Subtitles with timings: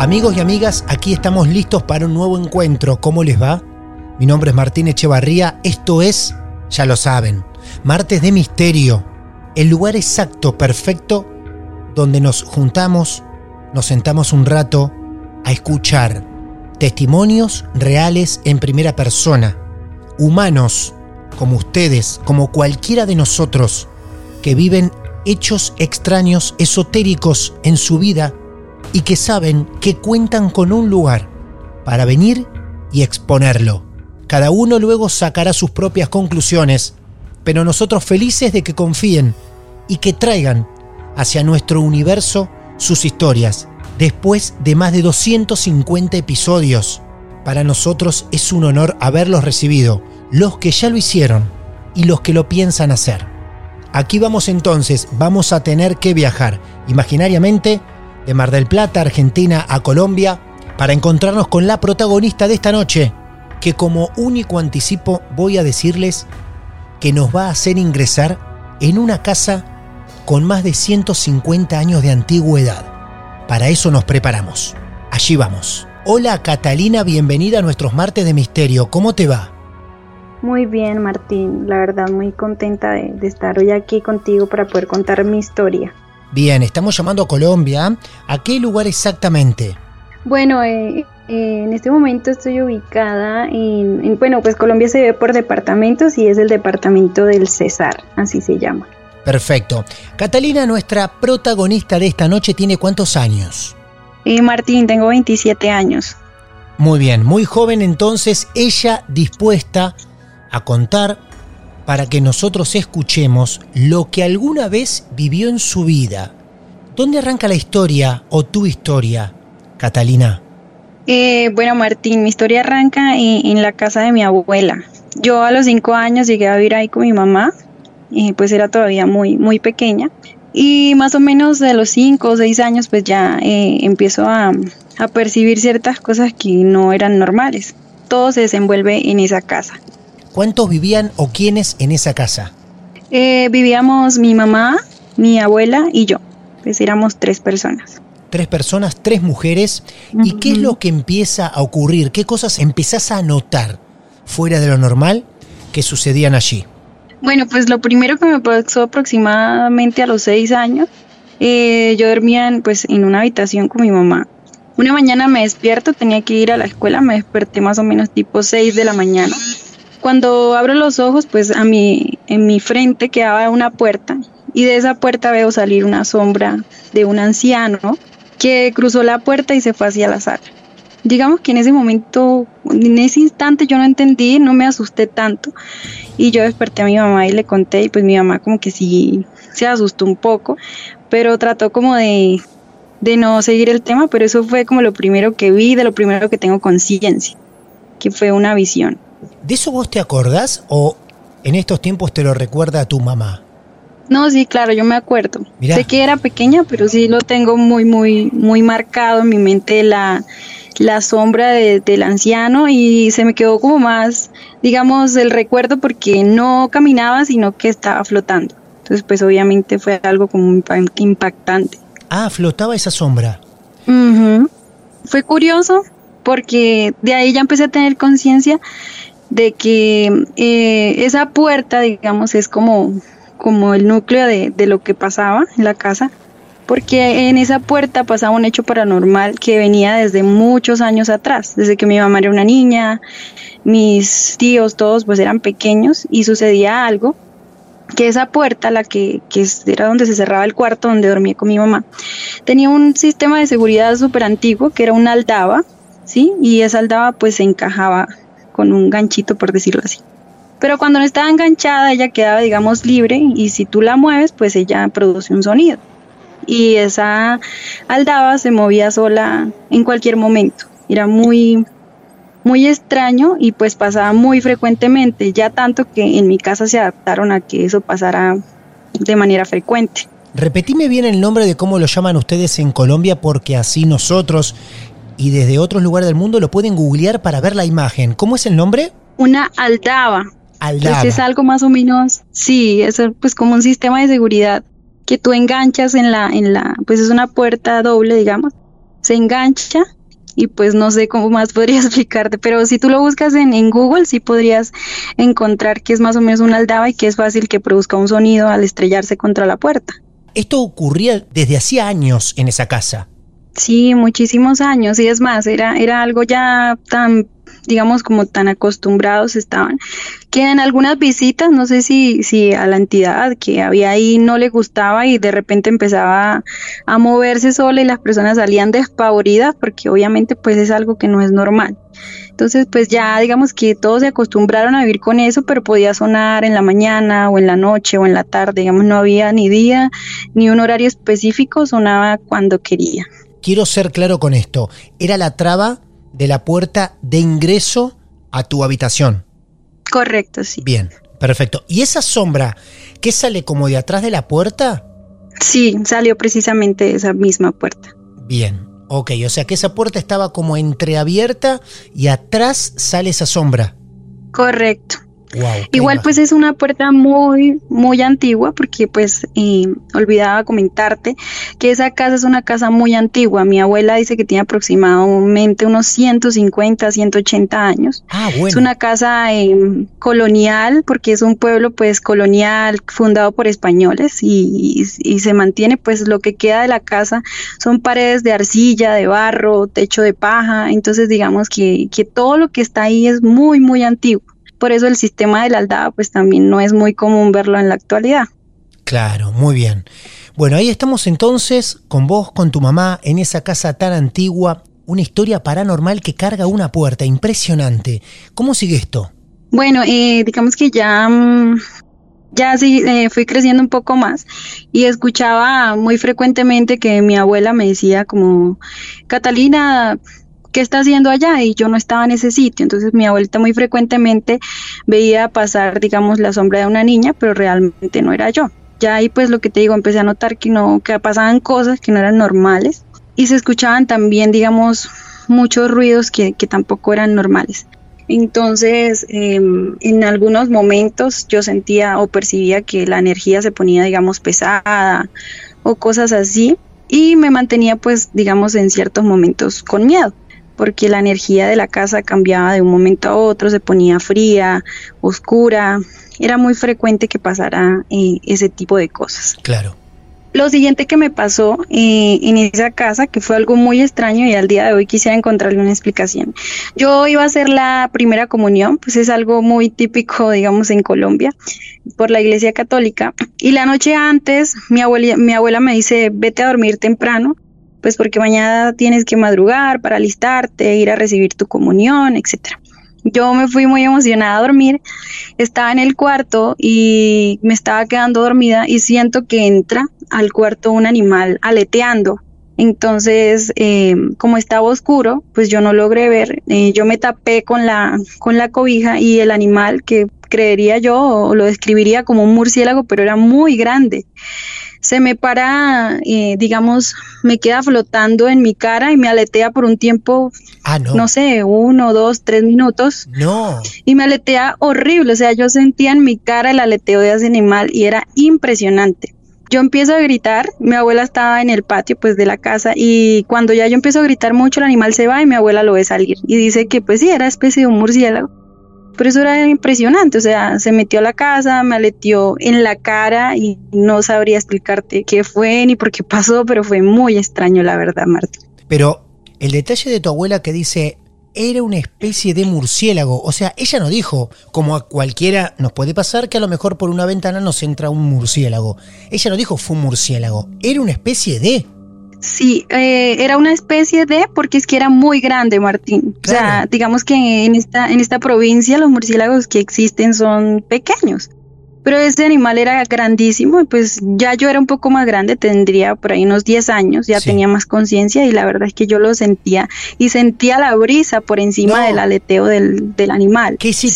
[0.00, 3.00] Amigos y amigas, aquí estamos listos para un nuevo encuentro.
[3.00, 3.60] ¿Cómo les va?
[4.20, 5.58] Mi nombre es Martín Echevarría.
[5.64, 6.36] Esto es,
[6.70, 7.44] ya lo saben,
[7.82, 9.04] Martes de Misterio.
[9.56, 11.26] El lugar exacto, perfecto,
[11.96, 13.24] donde nos juntamos,
[13.74, 14.92] nos sentamos un rato
[15.44, 16.24] a escuchar
[16.78, 19.58] testimonios reales en primera persona.
[20.16, 20.94] Humanos,
[21.40, 23.88] como ustedes, como cualquiera de nosotros,
[24.42, 24.92] que viven
[25.24, 28.32] hechos extraños, esotéricos en su vida
[28.92, 31.28] y que saben que cuentan con un lugar
[31.84, 32.46] para venir
[32.92, 33.82] y exponerlo.
[34.26, 36.94] Cada uno luego sacará sus propias conclusiones,
[37.44, 39.34] pero nosotros felices de que confíen
[39.88, 40.68] y que traigan
[41.16, 43.68] hacia nuestro universo sus historias.
[43.98, 47.02] Después de más de 250 episodios,
[47.44, 51.50] para nosotros es un honor haberlos recibido, los que ya lo hicieron
[51.94, 53.26] y los que lo piensan hacer.
[53.92, 57.80] Aquí vamos entonces, vamos a tener que viajar imaginariamente
[58.26, 60.40] de Mar del Plata, Argentina, a Colombia,
[60.76, 63.12] para encontrarnos con la protagonista de esta noche,
[63.60, 66.26] que como único anticipo voy a decirles
[67.00, 68.38] que nos va a hacer ingresar
[68.80, 69.64] en una casa
[70.24, 72.84] con más de 150 años de antigüedad.
[73.48, 74.76] Para eso nos preparamos.
[75.10, 75.88] Allí vamos.
[76.04, 78.90] Hola Catalina, bienvenida a nuestros martes de misterio.
[78.90, 79.50] ¿Cómo te va?
[80.42, 81.68] Muy bien, Martín.
[81.68, 85.92] La verdad, muy contenta de, de estar hoy aquí contigo para poder contar mi historia.
[86.32, 87.96] Bien, estamos llamando a Colombia.
[88.26, 89.76] ¿A qué lugar exactamente?
[90.24, 95.32] Bueno, eh, eh, en este momento estoy ubicada en, bueno, pues Colombia se ve por
[95.32, 98.86] departamentos y es el departamento del Cesar, así se llama.
[99.24, 99.84] Perfecto.
[100.16, 103.76] Catalina, nuestra protagonista de esta noche, ¿tiene cuántos años?
[104.24, 106.16] Eh, Martín, tengo 27 años.
[106.76, 109.94] Muy bien, muy joven entonces, ella dispuesta
[110.50, 111.18] a contar
[111.88, 116.34] para que nosotros escuchemos lo que alguna vez vivió en su vida.
[116.94, 119.32] ¿Dónde arranca la historia o tu historia,
[119.78, 120.42] Catalina?
[121.06, 124.84] Eh, bueno, Martín, mi historia arranca en, la casa de mi abuela.
[125.14, 127.54] Yo a los cinco años llegué a vivir ahí con mi mamá,
[128.36, 130.10] pues era todavía muy, muy pequeña.
[130.52, 134.52] Y más o menos de los cinco o seis años, pues ya eh, empiezo a
[135.14, 137.74] percibir ciertas cosas que no eran normales.
[138.08, 139.80] Todo se desenvuelve en esa casa.
[140.38, 142.52] ¿Cuántos vivían o quiénes en esa casa?
[143.10, 144.76] Eh, vivíamos mi mamá,
[145.16, 146.18] mi abuela y yo.
[146.62, 148.00] Pues éramos tres personas.
[148.30, 149.82] Tres personas, tres mujeres.
[150.22, 152.12] ¿Y qué es lo que empieza a ocurrir?
[152.12, 153.80] ¿Qué cosas empezás a notar
[154.26, 155.24] fuera de lo normal
[155.72, 156.64] que sucedían allí?
[157.20, 160.88] Bueno, pues lo primero que me pasó aproximadamente a los seis años,
[161.40, 164.28] eh, yo dormía en, pues, en una habitación con mi mamá.
[164.76, 168.08] Una mañana me despierto, tenía que ir a la escuela, me desperté más o menos
[168.08, 169.34] tipo seis de la mañana.
[170.00, 174.18] Cuando abro los ojos, pues a mi, en mi frente quedaba una puerta
[174.54, 177.78] y de esa puerta veo salir una sombra de un anciano
[178.38, 180.40] que cruzó la puerta y se fue hacia la sala.
[181.04, 185.52] Digamos que en ese momento, en ese instante yo no entendí, no me asusté tanto
[186.16, 188.70] y yo desperté a mi mamá y le conté y pues mi mamá como que
[188.70, 190.56] sí se asustó un poco,
[191.08, 192.40] pero trató como de,
[193.00, 195.92] de no seguir el tema, pero eso fue como lo primero que vi, de lo
[195.92, 197.36] primero que tengo conciencia,
[197.98, 198.98] que fue una visión.
[199.42, 200.96] ¿De eso vos te acordás o
[201.44, 203.42] en estos tiempos te lo recuerda a tu mamá?
[204.08, 205.40] No, sí, claro, yo me acuerdo.
[205.60, 209.82] Sé que era pequeña, pero sí lo tengo muy, muy, muy marcado en mi mente
[209.82, 210.24] la,
[210.78, 214.30] la sombra del anciano y se me quedó como más,
[214.62, 218.54] digamos, el recuerdo porque no caminaba, sino que estaba flotando.
[218.78, 220.62] Entonces, pues obviamente fue algo como
[220.96, 221.78] impactante.
[222.08, 223.40] Ah, flotaba esa sombra.
[225.04, 225.82] Fue curioso
[226.22, 228.60] porque de ahí ya empecé a tener conciencia
[229.30, 232.92] de que eh, esa puerta, digamos, es como,
[233.36, 236.10] como el núcleo de, de lo que pasaba en la casa
[236.68, 241.78] porque en esa puerta pasaba un hecho paranormal que venía desde muchos años atrás, desde
[241.78, 243.00] que mi mamá era una niña,
[243.64, 247.16] mis tíos todos pues eran pequeños y sucedía algo
[247.96, 251.48] que esa puerta, la que, que era donde se cerraba el cuarto donde dormía con
[251.48, 251.84] mi mamá,
[252.44, 255.64] tenía un sistema de seguridad súper antiguo que era una aldaba,
[256.04, 256.34] ¿sí?
[256.42, 258.08] Y esa aldaba pues se encajaba
[258.58, 260.00] con un ganchito, por decirlo así.
[260.58, 264.56] Pero cuando no estaba enganchada, ella quedaba, digamos, libre y si tú la mueves, pues
[264.56, 265.78] ella produce un sonido
[266.44, 267.38] y esa
[267.86, 270.64] aldaba se movía sola en cualquier momento.
[270.88, 271.64] Era muy,
[272.42, 277.30] muy extraño y pues pasaba muy frecuentemente, ya tanto que en mi casa se adaptaron
[277.30, 278.38] a que eso pasara
[278.98, 280.08] de manera frecuente.
[280.34, 284.54] Repetime bien el nombre de cómo lo llaman ustedes en Colombia porque así nosotros
[285.18, 288.14] y desde otros lugares del mundo lo pueden googlear para ver la imagen.
[288.14, 288.92] ¿Cómo es el nombre?
[289.18, 290.24] Una aldaba.
[290.60, 291.02] Aldaba.
[291.02, 294.64] Pues es algo más o menos, sí, es pues como un sistema de seguridad
[295.04, 298.52] que tú enganchas en la, en la, pues es una puerta doble, digamos,
[299.00, 299.84] se engancha
[300.34, 303.70] y pues no sé cómo más podría explicarte, pero si tú lo buscas en, en,
[303.70, 304.72] Google, sí podrías
[305.16, 308.08] encontrar que es más o menos una aldaba y que es fácil que produzca un
[308.08, 309.94] sonido al estrellarse contra la puerta.
[310.34, 313.08] Esto ocurría desde hacía años en esa casa.
[313.58, 317.26] Sí, muchísimos años, y es más, era, era algo ya tan
[317.66, 319.78] digamos, como tan acostumbrados estaban,
[320.30, 324.38] que en algunas visitas, no sé si, si a la entidad que había ahí no
[324.38, 326.44] le gustaba y de repente empezaba
[326.86, 331.20] a moverse sola y las personas salían despavoridas porque obviamente pues es algo que no
[331.20, 331.76] es normal.
[332.30, 336.44] Entonces, pues ya digamos que todos se acostumbraron a vivir con eso, pero podía sonar
[336.44, 339.48] en la mañana o en la noche o en la tarde, digamos, no había ni
[339.48, 339.90] día
[340.34, 343.04] ni un horario específico, sonaba cuando quería.
[343.42, 344.68] Quiero ser claro con esto,
[344.98, 345.80] era la traba
[346.12, 347.98] de la puerta de ingreso
[348.30, 349.24] a tu habitación.
[349.90, 350.62] Correcto, sí.
[350.64, 351.64] Bien, perfecto.
[351.68, 352.56] ¿Y esa sombra
[353.00, 354.84] qué sale como de atrás de la puerta?
[355.40, 357.94] Sí, salió precisamente de esa misma puerta.
[358.26, 361.60] Bien, ok, o sea que esa puerta estaba como entreabierta
[361.94, 363.76] y atrás sale esa sombra.
[364.32, 365.07] Correcto.
[365.72, 371.16] Igual pues es una puerta muy, muy antigua porque pues eh, olvidaba comentarte
[371.58, 373.44] que esa casa es una casa muy antigua.
[373.44, 378.04] Mi abuela dice que tiene aproximadamente unos 150, 180 años.
[378.08, 378.48] Ah, bueno.
[378.48, 384.84] Es una casa eh, colonial porque es un pueblo pues colonial fundado por españoles y,
[384.98, 387.22] y, se mantiene pues lo que queda de la casa
[387.58, 390.70] son paredes de arcilla, de barro, techo de paja.
[390.70, 394.22] Entonces digamos que, que todo lo que está ahí es muy, muy antiguo.
[394.58, 397.68] Por eso el sistema de la aldaba pues también no es muy común verlo en
[397.68, 398.26] la actualidad.
[398.84, 399.84] Claro, muy bien.
[400.36, 405.02] Bueno, ahí estamos entonces con vos, con tu mamá, en esa casa tan antigua, una
[405.02, 408.00] historia paranormal que carga una puerta, impresionante.
[408.34, 409.12] ¿Cómo sigue esto?
[409.50, 411.60] Bueno, eh, digamos que ya, mm,
[412.32, 414.26] ya sí, eh, fui creciendo un poco más
[414.72, 418.58] y escuchaba muy frecuentemente que mi abuela me decía como,
[419.06, 419.98] Catalina,
[420.58, 421.40] ¿qué está haciendo allá?
[421.40, 422.64] Y yo no estaba en ese sitio.
[422.64, 424.40] Entonces mi abuelita muy frecuentemente
[424.88, 428.50] veía pasar, digamos, la sombra de una niña, pero realmente no era yo.
[428.80, 431.78] Ya ahí pues lo que te digo, empecé a notar que no, que pasaban cosas
[431.78, 432.84] que no eran normales
[433.14, 434.90] y se escuchaban también, digamos,
[435.28, 437.68] muchos ruidos que, que tampoco eran normales.
[438.08, 444.18] Entonces, em, en algunos momentos yo sentía o percibía que la energía se ponía, digamos,
[444.18, 445.08] pesada
[445.62, 446.56] o cosas así
[446.88, 450.12] y me mantenía, pues, digamos, en ciertos momentos con miedo
[450.58, 454.64] porque la energía de la casa cambiaba de un momento a otro, se ponía fría,
[455.00, 455.78] oscura,
[456.18, 459.36] era muy frecuente que pasara eh, ese tipo de cosas.
[459.40, 459.76] Claro.
[460.32, 464.34] Lo siguiente que me pasó eh, en esa casa, que fue algo muy extraño y
[464.34, 466.34] al día de hoy quisiera encontrarle una explicación.
[466.74, 471.34] Yo iba a hacer la primera comunión, pues es algo muy típico, digamos, en Colombia,
[471.96, 473.14] por la Iglesia Católica.
[473.38, 477.36] Y la noche antes, mi abuela, mi abuela me dice, vete a dormir temprano
[477.80, 482.60] pues porque mañana tienes que madrugar para alistarte, ir a recibir tu comunión, etcétera.
[483.04, 484.80] Yo me fui muy emocionada a dormir,
[485.38, 490.72] estaba en el cuarto y me estaba quedando dormida y siento que entra al cuarto
[490.72, 492.20] un animal aleteando.
[492.56, 496.42] Entonces, eh, como estaba oscuro, pues yo no logré ver.
[496.48, 501.00] Eh, yo me tapé con la, con la cobija y el animal que creería yo
[501.00, 504.06] o lo describiría como un murciélago, pero era muy grande
[504.80, 509.64] se me para, eh, digamos, me queda flotando en mi cara y me aletea por
[509.64, 510.32] un tiempo,
[510.64, 510.94] Ah, no.
[510.94, 513.08] no sé, uno, dos, tres minutos.
[513.10, 513.60] No.
[513.84, 517.26] Y me aletea horrible, o sea, yo sentía en mi cara el aleteo de ese
[517.26, 519.14] animal y era impresionante.
[519.50, 523.24] Yo empiezo a gritar, mi abuela estaba en el patio pues de la casa y
[523.28, 525.72] cuando ya yo empiezo a gritar mucho el animal se va y mi abuela lo
[525.72, 528.28] ve salir y dice que pues sí, era especie de un murciélago.
[528.98, 532.74] Pero eso era impresionante, o sea, se metió a la casa, me aleteó en la
[532.74, 537.62] cara y no sabría explicarte qué fue ni por qué pasó, pero fue muy extraño
[537.62, 538.42] la verdad, Martín.
[538.66, 539.04] Pero
[539.38, 540.98] el detalle de tu abuela que dice
[541.34, 543.22] era una especie de murciélago.
[543.22, 546.76] O sea, ella no dijo, como a cualquiera nos puede pasar, que a lo mejor
[546.76, 548.76] por una ventana nos entra un murciélago.
[549.12, 551.64] Ella no dijo fue un murciélago, era una especie de.
[552.20, 556.16] Sí, eh, era una especie de, porque es que era muy grande, Martín.
[556.24, 561.30] O sea, digamos que en esta, en esta provincia los murciélagos que existen son pequeños.
[561.84, 565.94] Pero este animal era grandísimo y pues ya yo era un poco más grande, tendría
[565.94, 567.30] por ahí unos 10 años, ya Sí.
[567.30, 571.20] tenía más conciencia y la verdad es que yo lo sentía y sentía la brisa
[571.22, 571.86] por encima No.
[571.86, 573.56] del aleteo del, del animal.
[573.58, 573.88] ¿Qué Sí.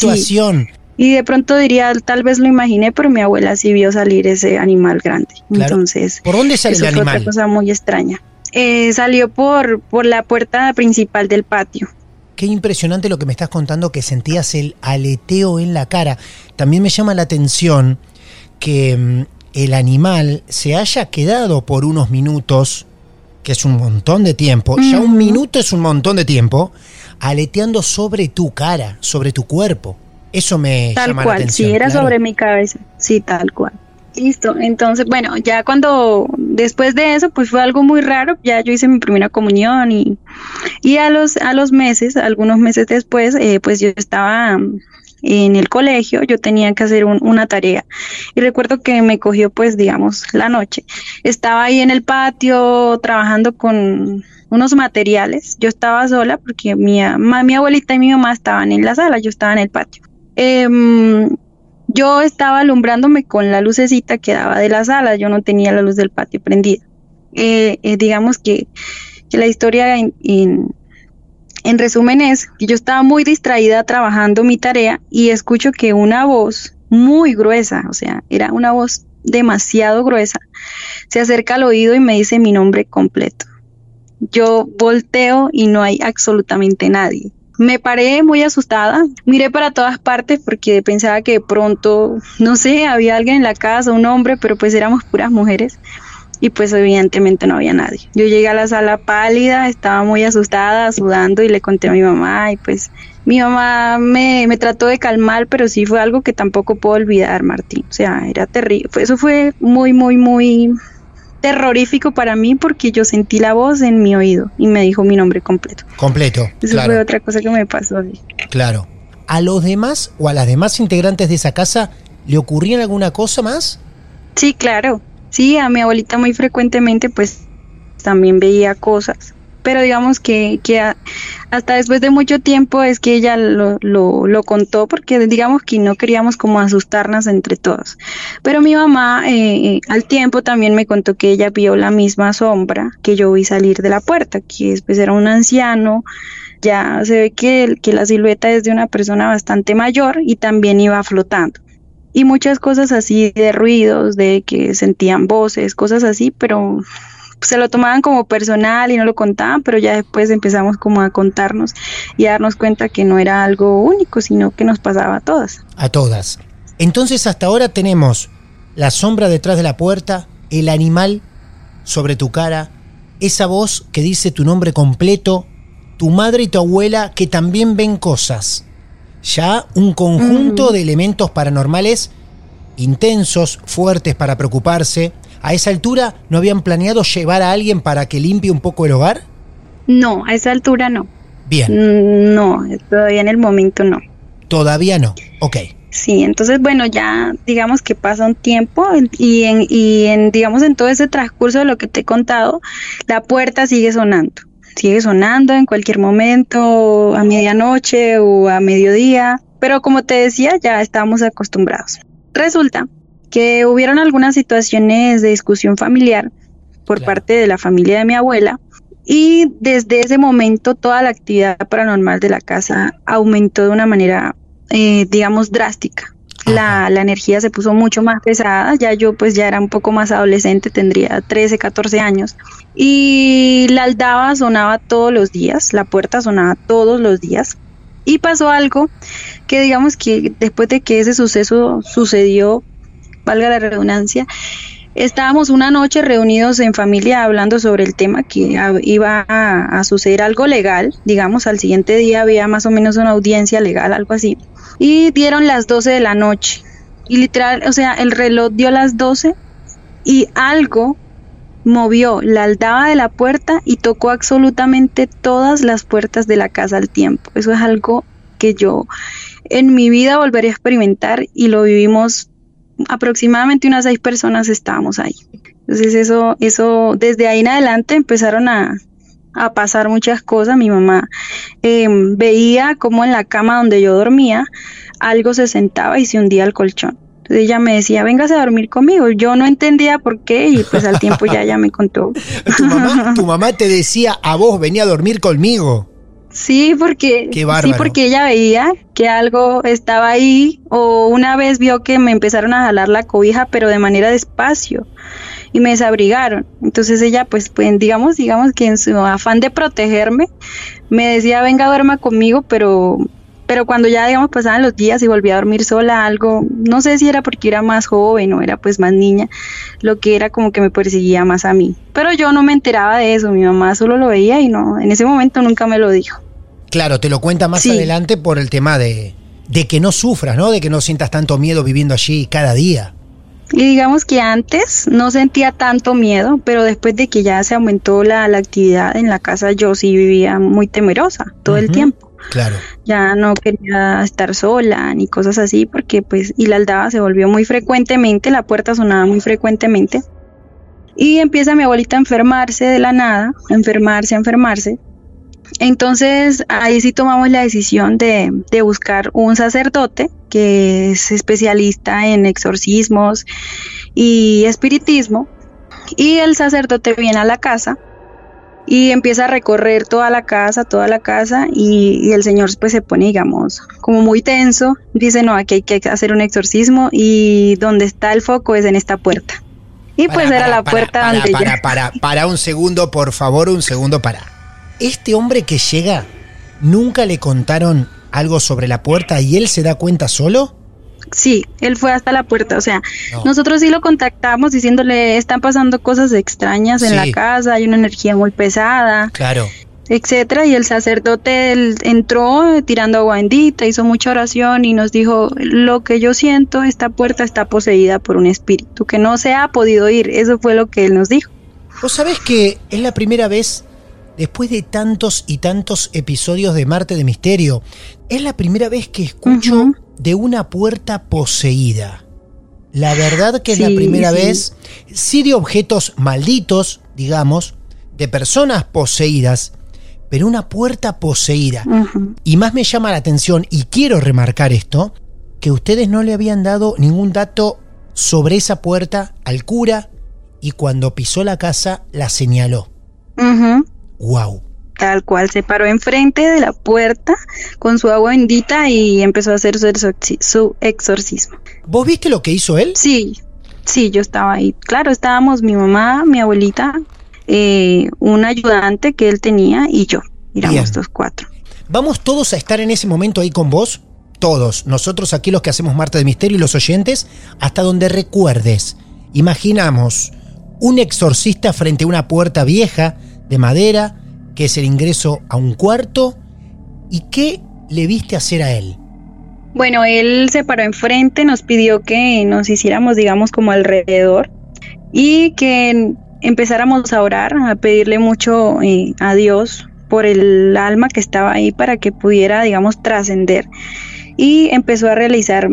[1.02, 4.58] Y de pronto diría, tal vez lo imaginé, pero mi abuela sí vio salir ese
[4.58, 5.34] animal grande.
[5.48, 5.64] Claro.
[5.64, 7.24] Entonces, ¿Por dónde sale eso el fue otra animal?
[7.24, 8.22] cosa muy extraña.
[8.52, 11.88] Eh, salió por, por la puerta principal del patio.
[12.36, 16.18] Qué impresionante lo que me estás contando, que sentías el aleteo en la cara.
[16.54, 17.98] También me llama la atención
[18.60, 19.22] que mm,
[19.54, 22.86] el animal se haya quedado por unos minutos,
[23.42, 26.70] que es un montón de tiempo, ya un minuto es un montón de tiempo,
[27.18, 29.96] aleteando sobre tu cara, sobre tu cuerpo.
[30.32, 31.68] Eso me Tal llama la cual, atención.
[31.70, 32.02] sí, era claro.
[32.02, 32.78] sobre mi cabeza.
[32.98, 33.72] Sí, tal cual.
[34.14, 38.70] Listo, entonces, bueno, ya cuando, después de eso, pues fue algo muy raro, ya yo
[38.72, 40.18] hice mi primera comunión y,
[40.82, 44.80] y a los, a los meses, algunos meses después, eh, pues yo estaba mm,
[45.22, 47.86] en el colegio, yo tenía que hacer un- una tarea
[48.34, 50.84] y recuerdo que me cogió pues digamos la noche.
[51.22, 57.44] Estaba ahí en el patio trabajando con unos materiales, yo estaba sola porque mi, ama-
[57.44, 60.02] mi abuelita y mi mamá estaban en la sala, yo estaba en el patio.
[60.36, 61.36] Em,
[61.88, 65.82] yo estaba alumbrándome con la lucecita que daba de la sala, yo no tenía la
[65.82, 66.84] luz del patio prendida.
[67.34, 68.66] Eh, eh, digamos que,
[69.32, 70.12] la historia en,
[71.64, 76.26] en resumen es que yo estaba muy distraída trabajando mi tarea y escucho que una
[76.26, 80.40] voz muy gruesa, o sea, era una voz demasiado gruesa,
[81.08, 83.46] se acerca al oído y me dice mi nombre completo.
[84.20, 87.32] Yo volteo y no hay absolutamente nadie.
[87.58, 92.86] Me paré muy asustada, miré para todas partes porque pensaba que de pronto, no sé,
[92.86, 95.78] había alguien en la casa, un hombre, pero pues éramos puras mujeres
[96.42, 98.00] y pues evidentemente no había nadie.
[98.14, 102.02] Yo llegué a la sala pálida, estaba muy asustada, sudando y le conté a mi
[102.02, 102.90] mamá y pues
[103.24, 107.44] mi mamá me, me trató de calmar, pero sí fue algo que tampoco puedo olvidar,
[107.44, 107.84] Martín.
[107.88, 108.90] O sea, era terrible.
[108.96, 110.72] Eso fue muy, muy, muy
[111.42, 115.16] terrorífico para mí porque yo sentí la voz en mi oído y me dijo mi
[115.16, 115.84] nombre completo.
[115.96, 116.92] Completo, Eso claro.
[116.92, 118.02] fue otra cosa que me pasó.
[118.02, 118.18] sí.
[118.48, 118.86] Claro.
[119.26, 121.90] ¿A los demás o a las demás integrantes de esa casa
[122.26, 123.78] le ocurrían alguna cosa más?
[124.36, 125.00] Sí, claro.
[125.30, 127.40] Sí, a mi abuelita muy frecuentemente pues
[128.02, 129.34] también veía cosas.
[129.62, 130.80] Pero digamos que, que
[131.50, 135.78] hasta después de mucho tiempo es que ella lo, lo, lo contó porque digamos que
[135.78, 137.98] no queríamos como asustarnos entre todos.
[138.42, 142.90] Pero mi mamá eh, al tiempo también me contó que ella vio la misma sombra
[143.02, 146.04] que yo vi salir de la puerta, que después era un anciano.
[146.60, 150.80] Ya se ve que, que la silueta es de una persona bastante mayor y también
[150.80, 151.60] iba flotando
[152.12, 156.80] y muchas cosas así de ruidos, de que sentían voces, cosas así, pero
[157.42, 161.10] se lo tomaban como personal y no lo contaban, pero ya después empezamos como a
[161.10, 161.74] contarnos
[162.16, 165.60] y a darnos cuenta que no era algo único, sino que nos pasaba a todas.
[165.76, 166.38] A todas.
[166.78, 168.30] Entonces hasta ahora tenemos
[168.74, 171.20] la sombra detrás de la puerta, el animal
[171.84, 172.70] sobre tu cara,
[173.20, 175.46] esa voz que dice tu nombre completo,
[175.96, 178.64] tu madre y tu abuela que también ven cosas.
[179.22, 180.72] Ya un conjunto Mm.
[180.72, 182.10] de elementos paranormales
[182.76, 185.12] intensos, fuertes para preocuparse.
[185.42, 188.92] A esa altura, ¿no habían planeado llevar a alguien para que limpie un poco el
[188.92, 189.22] hogar?
[189.86, 191.06] No, a esa altura no.
[191.48, 193.98] Bien, Mm, No, todavía en el momento no.
[194.48, 195.14] todavía no.
[195.40, 195.56] Ok.
[195.90, 198.86] Sí, entonces bueno, ya digamos que pasa un tiempo
[199.18, 202.60] y en, y en digamos en todo ese transcurso de lo que te he contado,
[203.06, 204.40] la puerta sigue sonando,
[204.76, 210.80] sigue sonando en cualquier momento, a medianoche o a mediodía, pero como te decía, ya
[210.80, 211.98] estábamos acostumbrados.
[212.32, 212.88] Resulta
[213.32, 216.30] que hubieron algunas situaciones de discusión familiar
[216.86, 217.06] por Claro.
[217.06, 218.60] parte de la familia de mi abuela
[219.04, 224.36] y desde ese momento toda la actividad paranormal de la casa aumentó de una manera,
[224.70, 226.14] eh, digamos, drástica.
[226.44, 229.92] la, la, energía se puso mucho más pesada, ya yo pues ya era un poco
[229.92, 232.36] más adolescente, tendría 13, 14 años,
[232.74, 237.58] y la aldaba sonaba todos los días, la puerta sonaba todos los días,
[238.04, 238.90] y pasó algo
[239.46, 242.64] que digamos que después de que ese suceso sucedió,
[243.24, 244.26] valga la redundancia,
[244.94, 250.46] estábamos una noche reunidos en familia hablando sobre el tema que iba a, suceder algo
[250.46, 254.38] legal, digamos, al siguiente día había más o menos una audiencia legal, algo así,
[254.78, 256.62] y dieron las 12 de la noche.
[257.08, 259.34] Y literal, o sea, el reloj dio las 12
[260.04, 260.96] y algo
[261.64, 266.76] movió la aldaba de la puerta y tocó absolutamente todas las puertas de la casa
[266.76, 267.30] al tiempo.
[267.34, 268.04] Eso es algo
[268.38, 268.86] que yo
[269.44, 272.30] en mi vida volvería a experimentar y lo vivimos
[272.88, 275.14] aproximadamente unas seis personas estábamos ahí.
[275.60, 278.76] Entonces eso, eso, desde ahí en adelante empezaron a,
[279.34, 280.56] a pasar muchas cosas.
[280.56, 281.08] Mi mamá
[281.62, 281.86] eh,
[282.16, 284.44] veía como en la cama donde yo dormía
[285.02, 286.96] algo se sentaba y se hundía al colchón.
[287.18, 289.10] Entonces ella me decía, véngase a dormir conmigo.
[289.10, 292.12] Yo no entendía por qué y pues al tiempo ya ella me contó.
[292.56, 295.91] ¿Tu mamá, tu mamá te decía a vos, venía a dormir conmigo.
[296.32, 301.98] Sí, porque sí, porque ella veía que algo estaba ahí o una vez vio que
[301.98, 304.86] me empezaron a jalar la cobija, pero de manera despacio
[305.52, 306.46] y me desabrigaron.
[306.62, 310.26] Entonces ella, pues, pues digamos, digamos que en su afán de protegerme,
[310.88, 312.98] me decía, venga, duerma conmigo, pero
[313.52, 316.96] pero cuando ya digamos pasaban los días y volví a dormir sola algo no sé
[316.96, 319.28] si era porque era más joven o era pues más niña
[319.82, 322.96] lo que era como que me perseguía más a mí pero yo no me enteraba
[322.96, 325.90] de eso mi mamá solo lo veía y no en ese momento nunca me lo
[325.90, 326.22] dijo
[326.70, 327.72] claro te lo cuenta más sí.
[327.72, 329.14] adelante por el tema de
[329.48, 332.94] de que no sufras no de que no sientas tanto miedo viviendo allí cada día
[333.52, 338.02] y digamos que antes no sentía tanto miedo, pero después de que ya se aumentó
[338.02, 341.62] la, la actividad en la casa, yo sí vivía muy temerosa todo uh -huh.
[341.64, 342.11] el tiempo.
[342.30, 342.56] Claro.
[342.84, 347.28] Ya no quería estar sola ni cosas así porque pues y la aldaba se volvió
[347.28, 350.02] muy frecuentemente, la puerta sonaba muy frecuentemente.
[350.94, 354.78] Y empieza mi abuelita a enfermarse de la nada, a enfermarse, a enfermarse.
[355.58, 362.26] Entonces ahí sí tomamos la decisión de, de buscar un sacerdote que es especialista en
[362.26, 363.26] exorcismos
[363.94, 365.28] y espiritismo.
[365.96, 367.78] Y el sacerdote viene a la casa
[368.66, 372.72] y empieza a recorrer toda la casa, toda la casa y, y, el señor pues
[372.72, 377.56] se pone digamos como muy tenso, dice no, aquí hay que hacer un exorcismo y
[377.56, 379.42] donde está el foco es en esta puerta.
[379.96, 381.62] Y para, pues para, era la para, puerta para, donde para, ya...
[381.62, 384.20] para, para un segundo, por favor, un segundo, para.
[384.80, 386.04] Este hombre que llega,
[386.60, 390.54] ¿nunca le contaron algo sobre la puerta y él se da cuenta solo?
[391.12, 393.24] Sí, él fue hasta la puerta, o sea, no.
[393.24, 396.96] nosotros sí lo contactamos diciéndole, están pasando cosas extrañas en sí.
[396.96, 399.10] la casa, hay una energía muy pesada.
[399.10, 399.48] Claro.
[399.88, 405.30] etcétera, y el sacerdote él, entró tirando agua bendita, hizo mucha oración y nos dijo,
[405.36, 409.48] lo que yo siento, esta puerta está poseída por un espíritu que no se ha
[409.48, 411.30] podido ir, eso fue lo que él nos dijo.
[411.82, 413.64] ¿Vos sabés que es la primera vez
[414.16, 417.62] después de tantos y tantos episodios de Marte de Misterio,
[418.08, 419.76] es la primera vez que escucho uh -huh.
[419.98, 422.04] de una puerta poseída.
[422.72, 424.16] La verdad que sí, es la primera sí.
[424.16, 424.56] vez,
[424.92, 427.54] sí de objetos malditos, digamos,
[427.96, 429.52] de personas poseídas,
[430.08, 431.64] pero una puerta poseída.
[431.66, 432.14] Uh -huh.
[432.24, 434.94] Y más me llama la atención, y quiero remarcar esto,
[435.40, 437.58] que ustedes no le habían dado ningún dato
[437.94, 439.90] sobre esa puerta al cura
[440.40, 442.68] y cuando pisó la casa la señaló.
[443.18, 443.64] Uh -huh.
[444.02, 444.42] Wow.
[444.76, 447.14] Tal cual, se paró enfrente de la puerta
[447.60, 451.36] con su agua bendita y empezó a hacer su exorcismo.
[451.66, 452.72] ¿Vos viste lo que hizo él?
[452.74, 453.20] Sí,
[453.64, 454.56] sí, yo estaba ahí.
[454.58, 456.80] Claro, estábamos mi mamá, mi abuelita,
[457.28, 460.00] eh, un ayudante que él tenía y yo.
[460.34, 461.28] Éramos estos cuatro.
[461.68, 463.82] ¿Vamos todos a estar en ese momento ahí con vos?
[464.18, 464.66] Todos.
[464.66, 467.06] Nosotros aquí los que hacemos Marta de Misterio y los oyentes,
[467.38, 468.76] hasta donde recuerdes.
[469.12, 470.12] Imaginamos
[470.58, 472.96] un exorcista frente a una puerta vieja
[473.28, 473.96] de madera,
[474.34, 476.16] que es el ingreso a un cuarto.
[476.90, 478.76] ¿Y qué le viste hacer a él?
[479.54, 484.30] Bueno, él se paró enfrente, nos pidió que nos hiciéramos, digamos, como alrededor
[484.92, 491.00] y que empezáramos a orar, a pedirle mucho eh, a Dios por el alma que
[491.00, 493.46] estaba ahí para que pudiera, digamos, trascender.
[494.16, 495.48] Y empezó a realizar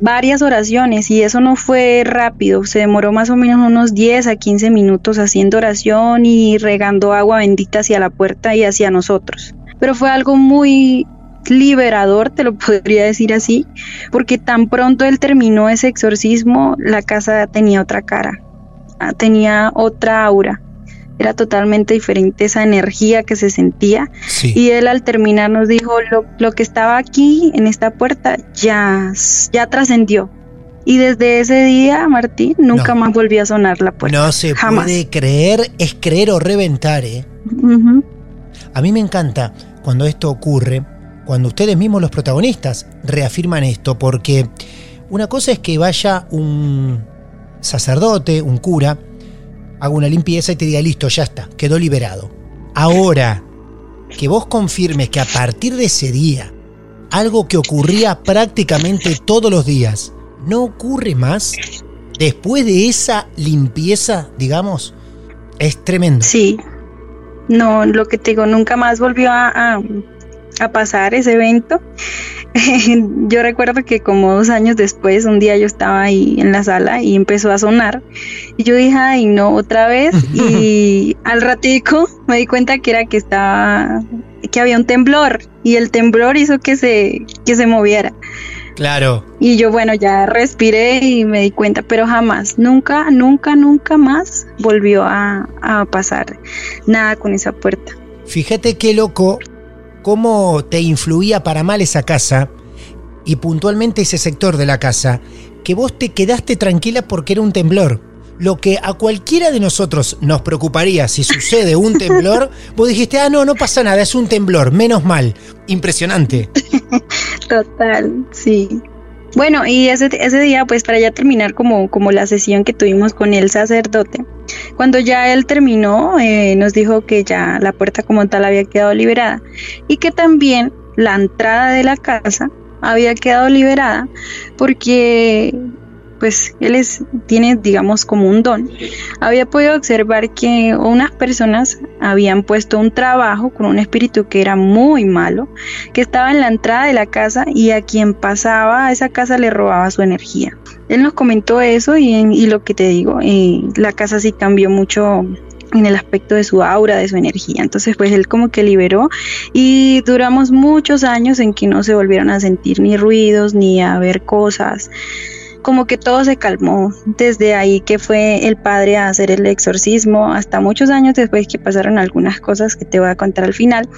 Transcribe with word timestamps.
varias 0.00 0.42
oraciones 0.42 1.10
y 1.10 1.22
eso 1.22 1.40
no 1.40 1.56
fue 1.56 2.02
rápido, 2.04 2.64
se 2.64 2.80
demoró 2.80 3.12
más 3.12 3.30
o 3.30 3.36
menos 3.36 3.66
unos 3.66 3.94
10 3.94 4.26
a 4.26 4.36
15 4.36 4.70
minutos 4.70 5.18
haciendo 5.18 5.58
oración 5.58 6.26
y 6.26 6.58
regando 6.58 7.12
agua 7.12 7.38
bendita 7.38 7.80
hacia 7.80 8.00
la 8.00 8.10
puerta 8.10 8.54
y 8.54 8.64
hacia 8.64 8.90
nosotros. 8.90 9.54
Pero 9.78 9.94
fue 9.94 10.10
algo 10.10 10.36
muy 10.36 11.06
liberador, 11.48 12.30
te 12.30 12.44
lo 12.44 12.54
podría 12.58 13.04
decir 13.04 13.32
así, 13.32 13.66
porque 14.10 14.38
tan 14.38 14.68
pronto 14.68 15.04
él 15.04 15.18
terminó 15.18 15.68
ese 15.68 15.88
exorcismo, 15.88 16.76
la 16.78 17.02
casa 17.02 17.46
tenía 17.46 17.80
otra 17.80 18.02
cara, 18.02 18.40
ah, 18.98 19.12
tenía 19.12 19.70
otra 19.74 20.24
aura. 20.24 20.60
Era 21.18 21.34
totalmente 21.34 21.94
diferente 21.94 22.44
esa 22.44 22.62
energía 22.62 23.22
que 23.22 23.36
se 23.36 23.50
sentía. 23.50 24.10
Sí. 24.28 24.52
Y 24.54 24.70
él 24.70 24.86
al 24.86 25.02
terminar 25.02 25.50
nos 25.50 25.66
dijo, 25.68 25.92
lo, 26.10 26.24
lo 26.38 26.52
que 26.52 26.62
estaba 26.62 26.98
aquí 26.98 27.50
en 27.54 27.66
esta 27.66 27.92
puerta 27.94 28.36
ya, 28.54 29.12
ya 29.52 29.66
trascendió. 29.68 30.28
Y 30.84 30.98
desde 30.98 31.40
ese 31.40 31.64
día, 31.64 32.06
Martín, 32.08 32.54
nunca 32.58 32.94
No. 32.94 33.00
más 33.00 33.12
volvió 33.12 33.42
a 33.42 33.46
sonar 33.46 33.80
la 33.80 33.90
puerta. 33.92 34.16
No 34.18 34.30
se 34.30 34.54
Jamás. 34.54 34.84
puede 34.84 35.08
creer, 35.08 35.72
es 35.78 35.96
creer 35.98 36.30
o 36.30 36.38
reventar, 36.38 37.04
¿eh? 37.04 37.24
A 38.74 38.82
mí 38.82 38.92
me 38.92 39.00
encanta 39.00 39.52
cuando 39.82 40.06
esto 40.06 40.30
ocurre, 40.30 40.84
cuando 41.24 41.48
ustedes 41.48 41.76
mismos 41.76 42.00
los 42.00 42.10
protagonistas 42.10 42.86
reafirman 43.02 43.64
esto, 43.64 43.98
porque 43.98 44.46
una 45.10 45.26
cosa 45.26 45.52
es 45.52 45.58
que 45.58 45.76
vaya 45.78 46.26
un 46.30 47.02
sacerdote, 47.60 48.42
un 48.42 48.58
cura, 48.58 48.96
haga 49.80 49.88
una 49.94 50.08
limpieza 50.08 50.52
y 50.52 50.56
te 50.56 50.64
diga, 50.66 50.80
listo, 50.80 51.08
ya 51.08 51.22
está, 51.24 51.48
quedó 51.56 51.78
liberado. 51.78 52.30
Ahora, 52.74 53.42
que 54.16 54.28
vos 54.28 54.46
confirmes 54.46 55.08
que 55.10 55.20
a 55.20 55.24
partir 55.24 55.74
de 55.76 55.84
ese 55.86 56.12
día, 56.12 56.52
algo 57.10 57.48
que 57.48 57.56
ocurría 57.56 58.22
prácticamente 58.22 59.16
todos 59.24 59.50
los 59.50 59.64
días, 59.66 60.12
no 60.46 60.62
ocurre 60.64 61.14
más, 61.14 61.54
después 62.18 62.64
de 62.64 62.88
esa 62.88 63.28
limpieza, 63.36 64.28
digamos, 64.38 64.94
es 65.58 65.82
tremendo. 65.84 66.24
Sí. 66.24 66.58
No, 67.48 67.86
lo 67.86 68.06
que 68.06 68.18
te 68.18 68.32
digo, 68.32 68.44
nunca 68.46 68.76
más 68.76 68.98
volvió 69.00 69.30
a- 69.30 69.80
a 70.60 70.72
pasar 70.72 71.14
ese 71.14 71.34
evento. 71.34 71.80
yo 73.28 73.42
recuerdo 73.42 73.84
que 73.84 74.00
como 74.00 74.34
dos 74.34 74.50
años 74.50 74.76
después, 74.76 75.24
un 75.24 75.38
día 75.38 75.56
yo 75.56 75.66
estaba 75.66 76.02
ahí 76.02 76.36
en 76.38 76.52
la 76.52 76.62
sala 76.64 77.02
y 77.02 77.14
empezó 77.14 77.50
a 77.52 77.58
sonar. 77.58 78.02
Y 78.56 78.64
yo 78.64 78.74
dije, 78.74 78.96
ay, 78.96 79.26
no, 79.26 79.54
otra 79.54 79.88
vez. 79.88 80.14
y 80.34 81.16
al 81.24 81.42
ratico 81.42 82.08
me 82.26 82.38
di 82.38 82.46
cuenta 82.46 82.78
que 82.78 82.90
era 82.90 83.04
que 83.06 83.16
estaba, 83.16 84.02
que 84.50 84.60
había 84.60 84.76
un 84.76 84.86
temblor. 84.86 85.40
Y 85.62 85.76
el 85.76 85.90
temblor 85.90 86.36
hizo 86.36 86.58
que 86.58 86.76
se, 86.76 87.26
que 87.44 87.56
se 87.56 87.66
moviera. 87.66 88.12
Claro. 88.76 89.24
Y 89.40 89.56
yo, 89.56 89.70
bueno, 89.70 89.94
ya 89.94 90.26
respiré 90.26 90.98
y 90.98 91.24
me 91.24 91.40
di 91.40 91.50
cuenta, 91.50 91.82
pero 91.82 92.06
jamás, 92.06 92.58
nunca, 92.58 93.10
nunca, 93.10 93.56
nunca 93.56 93.96
más 93.96 94.46
volvió 94.58 95.02
a, 95.02 95.48
a 95.62 95.86
pasar 95.86 96.38
nada 96.86 97.16
con 97.16 97.32
esa 97.32 97.52
puerta. 97.52 97.92
Fíjate 98.26 98.76
qué 98.76 98.92
loco 98.92 99.38
cómo 100.06 100.64
te 100.64 100.80
influía 100.80 101.42
para 101.42 101.64
mal 101.64 101.80
esa 101.80 102.04
casa 102.04 102.48
y 103.24 103.34
puntualmente 103.34 104.02
ese 104.02 104.18
sector 104.18 104.56
de 104.56 104.64
la 104.64 104.78
casa, 104.78 105.20
que 105.64 105.74
vos 105.74 105.98
te 105.98 106.10
quedaste 106.10 106.54
tranquila 106.54 107.02
porque 107.02 107.32
era 107.32 107.42
un 107.42 107.50
temblor. 107.50 108.00
Lo 108.38 108.56
que 108.56 108.78
a 108.80 108.92
cualquiera 108.92 109.50
de 109.50 109.58
nosotros 109.58 110.18
nos 110.20 110.42
preocuparía 110.42 111.08
si 111.08 111.24
sucede 111.24 111.74
un 111.74 111.94
temblor, 111.98 112.52
vos 112.76 112.86
dijiste, 112.86 113.18
ah, 113.18 113.28
no, 113.28 113.44
no 113.44 113.56
pasa 113.56 113.82
nada, 113.82 114.00
es 114.00 114.14
un 114.14 114.28
temblor, 114.28 114.70
menos 114.70 115.04
mal. 115.04 115.34
Impresionante. 115.66 116.50
Total, 117.48 118.24
sí. 118.30 118.80
Bueno, 119.36 119.66
y 119.66 119.90
ese, 119.90 120.08
ese 120.18 120.40
día, 120.40 120.64
pues 120.64 120.82
para 120.82 120.98
ya 120.98 121.10
terminar 121.10 121.52
como, 121.52 121.90
como 121.90 122.10
la 122.10 122.26
sesión 122.26 122.64
que 122.64 122.72
tuvimos 122.72 123.12
con 123.12 123.34
el 123.34 123.50
sacerdote, 123.50 124.24
cuando 124.76 124.98
ya 124.98 125.30
él 125.30 125.44
terminó, 125.44 126.18
eh, 126.18 126.56
nos 126.56 126.72
dijo 126.72 127.04
que 127.04 127.22
ya 127.22 127.58
la 127.60 127.74
puerta 127.74 128.02
como 128.02 128.26
tal 128.28 128.46
había 128.46 128.64
quedado 128.64 128.94
liberada 128.94 129.42
y 129.88 129.98
que 129.98 130.10
también 130.10 130.72
la 130.96 131.14
entrada 131.14 131.70
de 131.70 131.84
la 131.84 131.98
casa 131.98 132.50
había 132.80 133.14
quedado 133.14 133.50
liberada 133.50 134.08
porque 134.56 135.54
pues 136.18 136.54
él 136.60 136.74
es, 136.74 137.04
tiene 137.26 137.56
digamos 137.56 138.04
como 138.04 138.28
un 138.28 138.42
don. 138.42 138.70
Había 139.20 139.46
podido 139.46 139.76
observar 139.76 140.30
que 140.30 140.76
unas 140.76 141.10
personas 141.12 141.78
habían 142.00 142.42
puesto 142.42 142.78
un 142.78 142.90
trabajo 142.90 143.50
con 143.50 143.66
un 143.66 143.78
espíritu 143.78 144.28
que 144.28 144.40
era 144.40 144.56
muy 144.56 145.04
malo, 145.04 145.48
que 145.92 146.00
estaba 146.00 146.30
en 146.30 146.40
la 146.40 146.48
entrada 146.48 146.86
de 146.86 146.92
la 146.92 147.06
casa 147.06 147.44
y 147.52 147.70
a 147.70 147.82
quien 147.82 148.14
pasaba 148.14 148.86
a 148.86 148.92
esa 148.92 149.08
casa 149.08 149.38
le 149.38 149.50
robaba 149.50 149.90
su 149.90 150.02
energía. 150.02 150.56
Él 150.88 151.02
nos 151.02 151.14
comentó 151.14 151.60
eso 151.60 151.96
y, 151.96 152.14
y 152.14 152.46
lo 152.46 152.62
que 152.62 152.74
te 152.74 152.88
digo, 152.88 153.18
eh, 153.22 153.62
la 153.76 153.92
casa 153.92 154.20
sí 154.20 154.32
cambió 154.32 154.70
mucho 154.70 155.24
en 155.72 155.86
el 155.86 155.96
aspecto 155.96 156.34
de 156.34 156.44
su 156.44 156.62
aura, 156.62 156.96
de 156.96 157.08
su 157.08 157.16
energía. 157.16 157.62
Entonces, 157.62 157.96
pues 157.96 158.12
él 158.12 158.28
como 158.28 158.48
que 158.48 158.62
liberó 158.62 159.08
y 159.52 160.02
duramos 160.02 160.50
muchos 160.50 161.04
años 161.04 161.38
en 161.40 161.54
que 161.54 161.66
no 161.66 161.82
se 161.82 161.94
volvieron 161.94 162.30
a 162.30 162.40
sentir 162.40 162.80
ni 162.80 162.96
ruidos 162.96 163.54
ni 163.54 163.82
a 163.82 163.98
ver 163.98 164.22
cosas. 164.22 164.90
Como 165.66 165.88
que 165.88 165.98
todo 165.98 166.24
se 166.24 166.36
calmó 166.36 166.92
desde 167.18 167.56
ahí 167.56 167.80
que 167.80 167.98
fue 167.98 168.46
el 168.46 168.56
padre 168.56 168.98
a 168.98 169.08
hacer 169.08 169.32
el 169.32 169.44
exorcismo, 169.46 170.32
hasta 170.32 170.60
muchos 170.60 170.90
años 170.90 171.14
después 171.14 171.48
que 171.48 171.58
pasaron 171.58 171.98
algunas 171.98 172.38
cosas 172.40 172.76
que 172.76 172.84
te 172.84 173.00
voy 173.00 173.08
a 173.08 173.16
contar 173.16 173.46
al 173.46 173.52
final, 173.52 173.88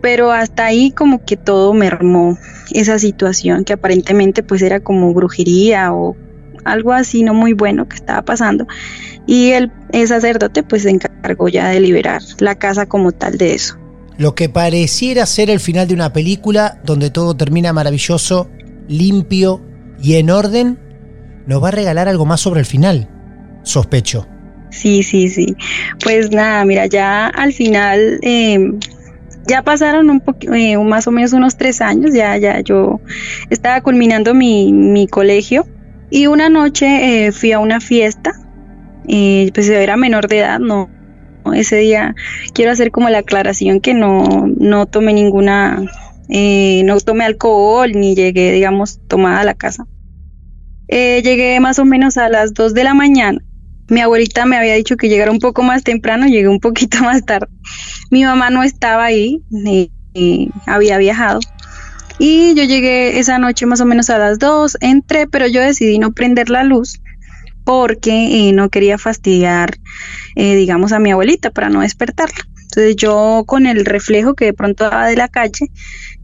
pero 0.00 0.32
hasta 0.32 0.64
ahí 0.64 0.92
como 0.92 1.22
que 1.22 1.36
todo 1.36 1.74
mermó 1.74 2.38
esa 2.72 2.98
situación 2.98 3.64
que 3.64 3.74
aparentemente 3.74 4.42
pues 4.42 4.62
era 4.62 4.80
como 4.80 5.12
brujería 5.12 5.92
o 5.92 6.16
algo 6.64 6.94
así 6.94 7.22
no 7.22 7.34
muy 7.34 7.52
bueno 7.52 7.86
que 7.86 7.96
estaba 7.96 8.22
pasando 8.22 8.66
y 9.26 9.50
el, 9.50 9.70
el 9.92 10.08
sacerdote 10.08 10.62
pues 10.62 10.84
se 10.84 10.90
encargó 10.90 11.50
ya 11.50 11.68
de 11.68 11.80
liberar 11.80 12.22
la 12.38 12.54
casa 12.54 12.86
como 12.86 13.12
tal 13.12 13.36
de 13.36 13.52
eso. 13.52 13.76
Lo 14.16 14.34
que 14.34 14.48
pareciera 14.48 15.26
ser 15.26 15.50
el 15.50 15.60
final 15.60 15.86
de 15.86 15.92
una 15.92 16.14
película 16.14 16.80
donde 16.82 17.10
todo 17.10 17.36
termina 17.36 17.74
maravilloso, 17.74 18.48
limpio 18.88 19.60
y 20.02 20.14
en 20.14 20.30
orden, 20.30 20.78
nos 21.50 21.62
va 21.62 21.68
a 21.68 21.72
regalar 21.72 22.08
algo 22.08 22.24
más 22.24 22.40
sobre 22.40 22.60
el 22.60 22.66
final. 22.66 23.08
Sospecho. 23.62 24.26
Sí, 24.70 25.02
sí, 25.02 25.28
sí. 25.28 25.56
Pues 26.02 26.30
nada, 26.30 26.64
mira, 26.64 26.86
ya 26.86 27.26
al 27.26 27.52
final 27.52 28.20
eh, 28.22 28.70
ya 29.46 29.62
pasaron 29.62 30.10
un 30.10 30.22
eh, 30.54 30.78
más 30.78 31.08
o 31.08 31.10
menos 31.10 31.32
unos 31.32 31.56
tres 31.56 31.80
años, 31.80 32.14
ya, 32.14 32.36
ya 32.38 32.60
yo 32.60 33.00
estaba 33.50 33.80
culminando 33.80 34.32
mi, 34.32 34.72
mi 34.72 35.08
colegio 35.08 35.66
y 36.08 36.28
una 36.28 36.48
noche 36.48 37.26
eh, 37.26 37.32
fui 37.32 37.50
a 37.50 37.58
una 37.58 37.80
fiesta, 37.80 38.32
eh, 39.08 39.50
pues 39.52 39.66
yo 39.66 39.74
era 39.74 39.96
menor 39.96 40.28
de 40.28 40.38
edad, 40.38 40.60
no, 40.60 40.88
ese 41.52 41.76
día 41.76 42.14
quiero 42.54 42.70
hacer 42.70 42.92
como 42.92 43.10
la 43.10 43.18
aclaración 43.18 43.80
que 43.80 43.92
no, 43.92 44.46
no 44.56 44.86
tomé 44.86 45.12
ninguna, 45.12 45.82
eh, 46.28 46.82
no 46.84 47.00
tomé 47.00 47.24
alcohol 47.24 47.90
ni 47.92 48.14
llegué, 48.14 48.52
digamos, 48.52 49.00
tomada 49.08 49.40
a 49.40 49.44
la 49.44 49.54
casa. 49.54 49.86
Eh, 50.92 51.22
llegué 51.22 51.60
más 51.60 51.78
o 51.78 51.84
menos 51.84 52.16
a 52.16 52.28
las 52.28 52.52
2 52.52 52.74
de 52.74 52.82
la 52.82 52.94
mañana. 52.94 53.40
Mi 53.88 54.00
abuelita 54.00 54.44
me 54.44 54.56
había 54.56 54.74
dicho 54.74 54.96
que 54.96 55.08
llegara 55.08 55.30
un 55.30 55.38
poco 55.38 55.62
más 55.62 55.84
temprano, 55.84 56.26
llegué 56.26 56.48
un 56.48 56.58
poquito 56.58 56.98
más 57.04 57.24
tarde. 57.24 57.46
Mi 58.10 58.24
mamá 58.24 58.50
no 58.50 58.64
estaba 58.64 59.04
ahí, 59.04 59.40
ni, 59.50 59.92
había 60.66 60.98
viajado. 60.98 61.38
Y 62.18 62.54
yo 62.54 62.64
llegué 62.64 63.20
esa 63.20 63.38
noche 63.38 63.66
más 63.66 63.80
o 63.80 63.86
menos 63.86 64.10
a 64.10 64.18
las 64.18 64.38
2, 64.40 64.78
entré, 64.80 65.28
pero 65.28 65.46
yo 65.46 65.60
decidí 65.60 65.98
no 65.98 66.12
prender 66.12 66.50
la 66.50 66.64
luz 66.64 67.00
porque 67.64 68.48
eh, 68.48 68.52
no 68.52 68.68
quería 68.68 68.98
fastidiar, 68.98 69.78
eh, 70.34 70.56
digamos, 70.56 70.92
a 70.92 70.98
mi 70.98 71.12
abuelita 71.12 71.50
para 71.50 71.68
no 71.70 71.82
despertarla. 71.82 72.46
Entonces 72.70 72.96
yo 72.96 73.44
con 73.46 73.66
el 73.66 73.84
reflejo 73.84 74.34
que 74.34 74.46
de 74.46 74.52
pronto 74.52 74.84
daba 74.84 75.06
de 75.08 75.16
la 75.16 75.28
calle, 75.28 75.70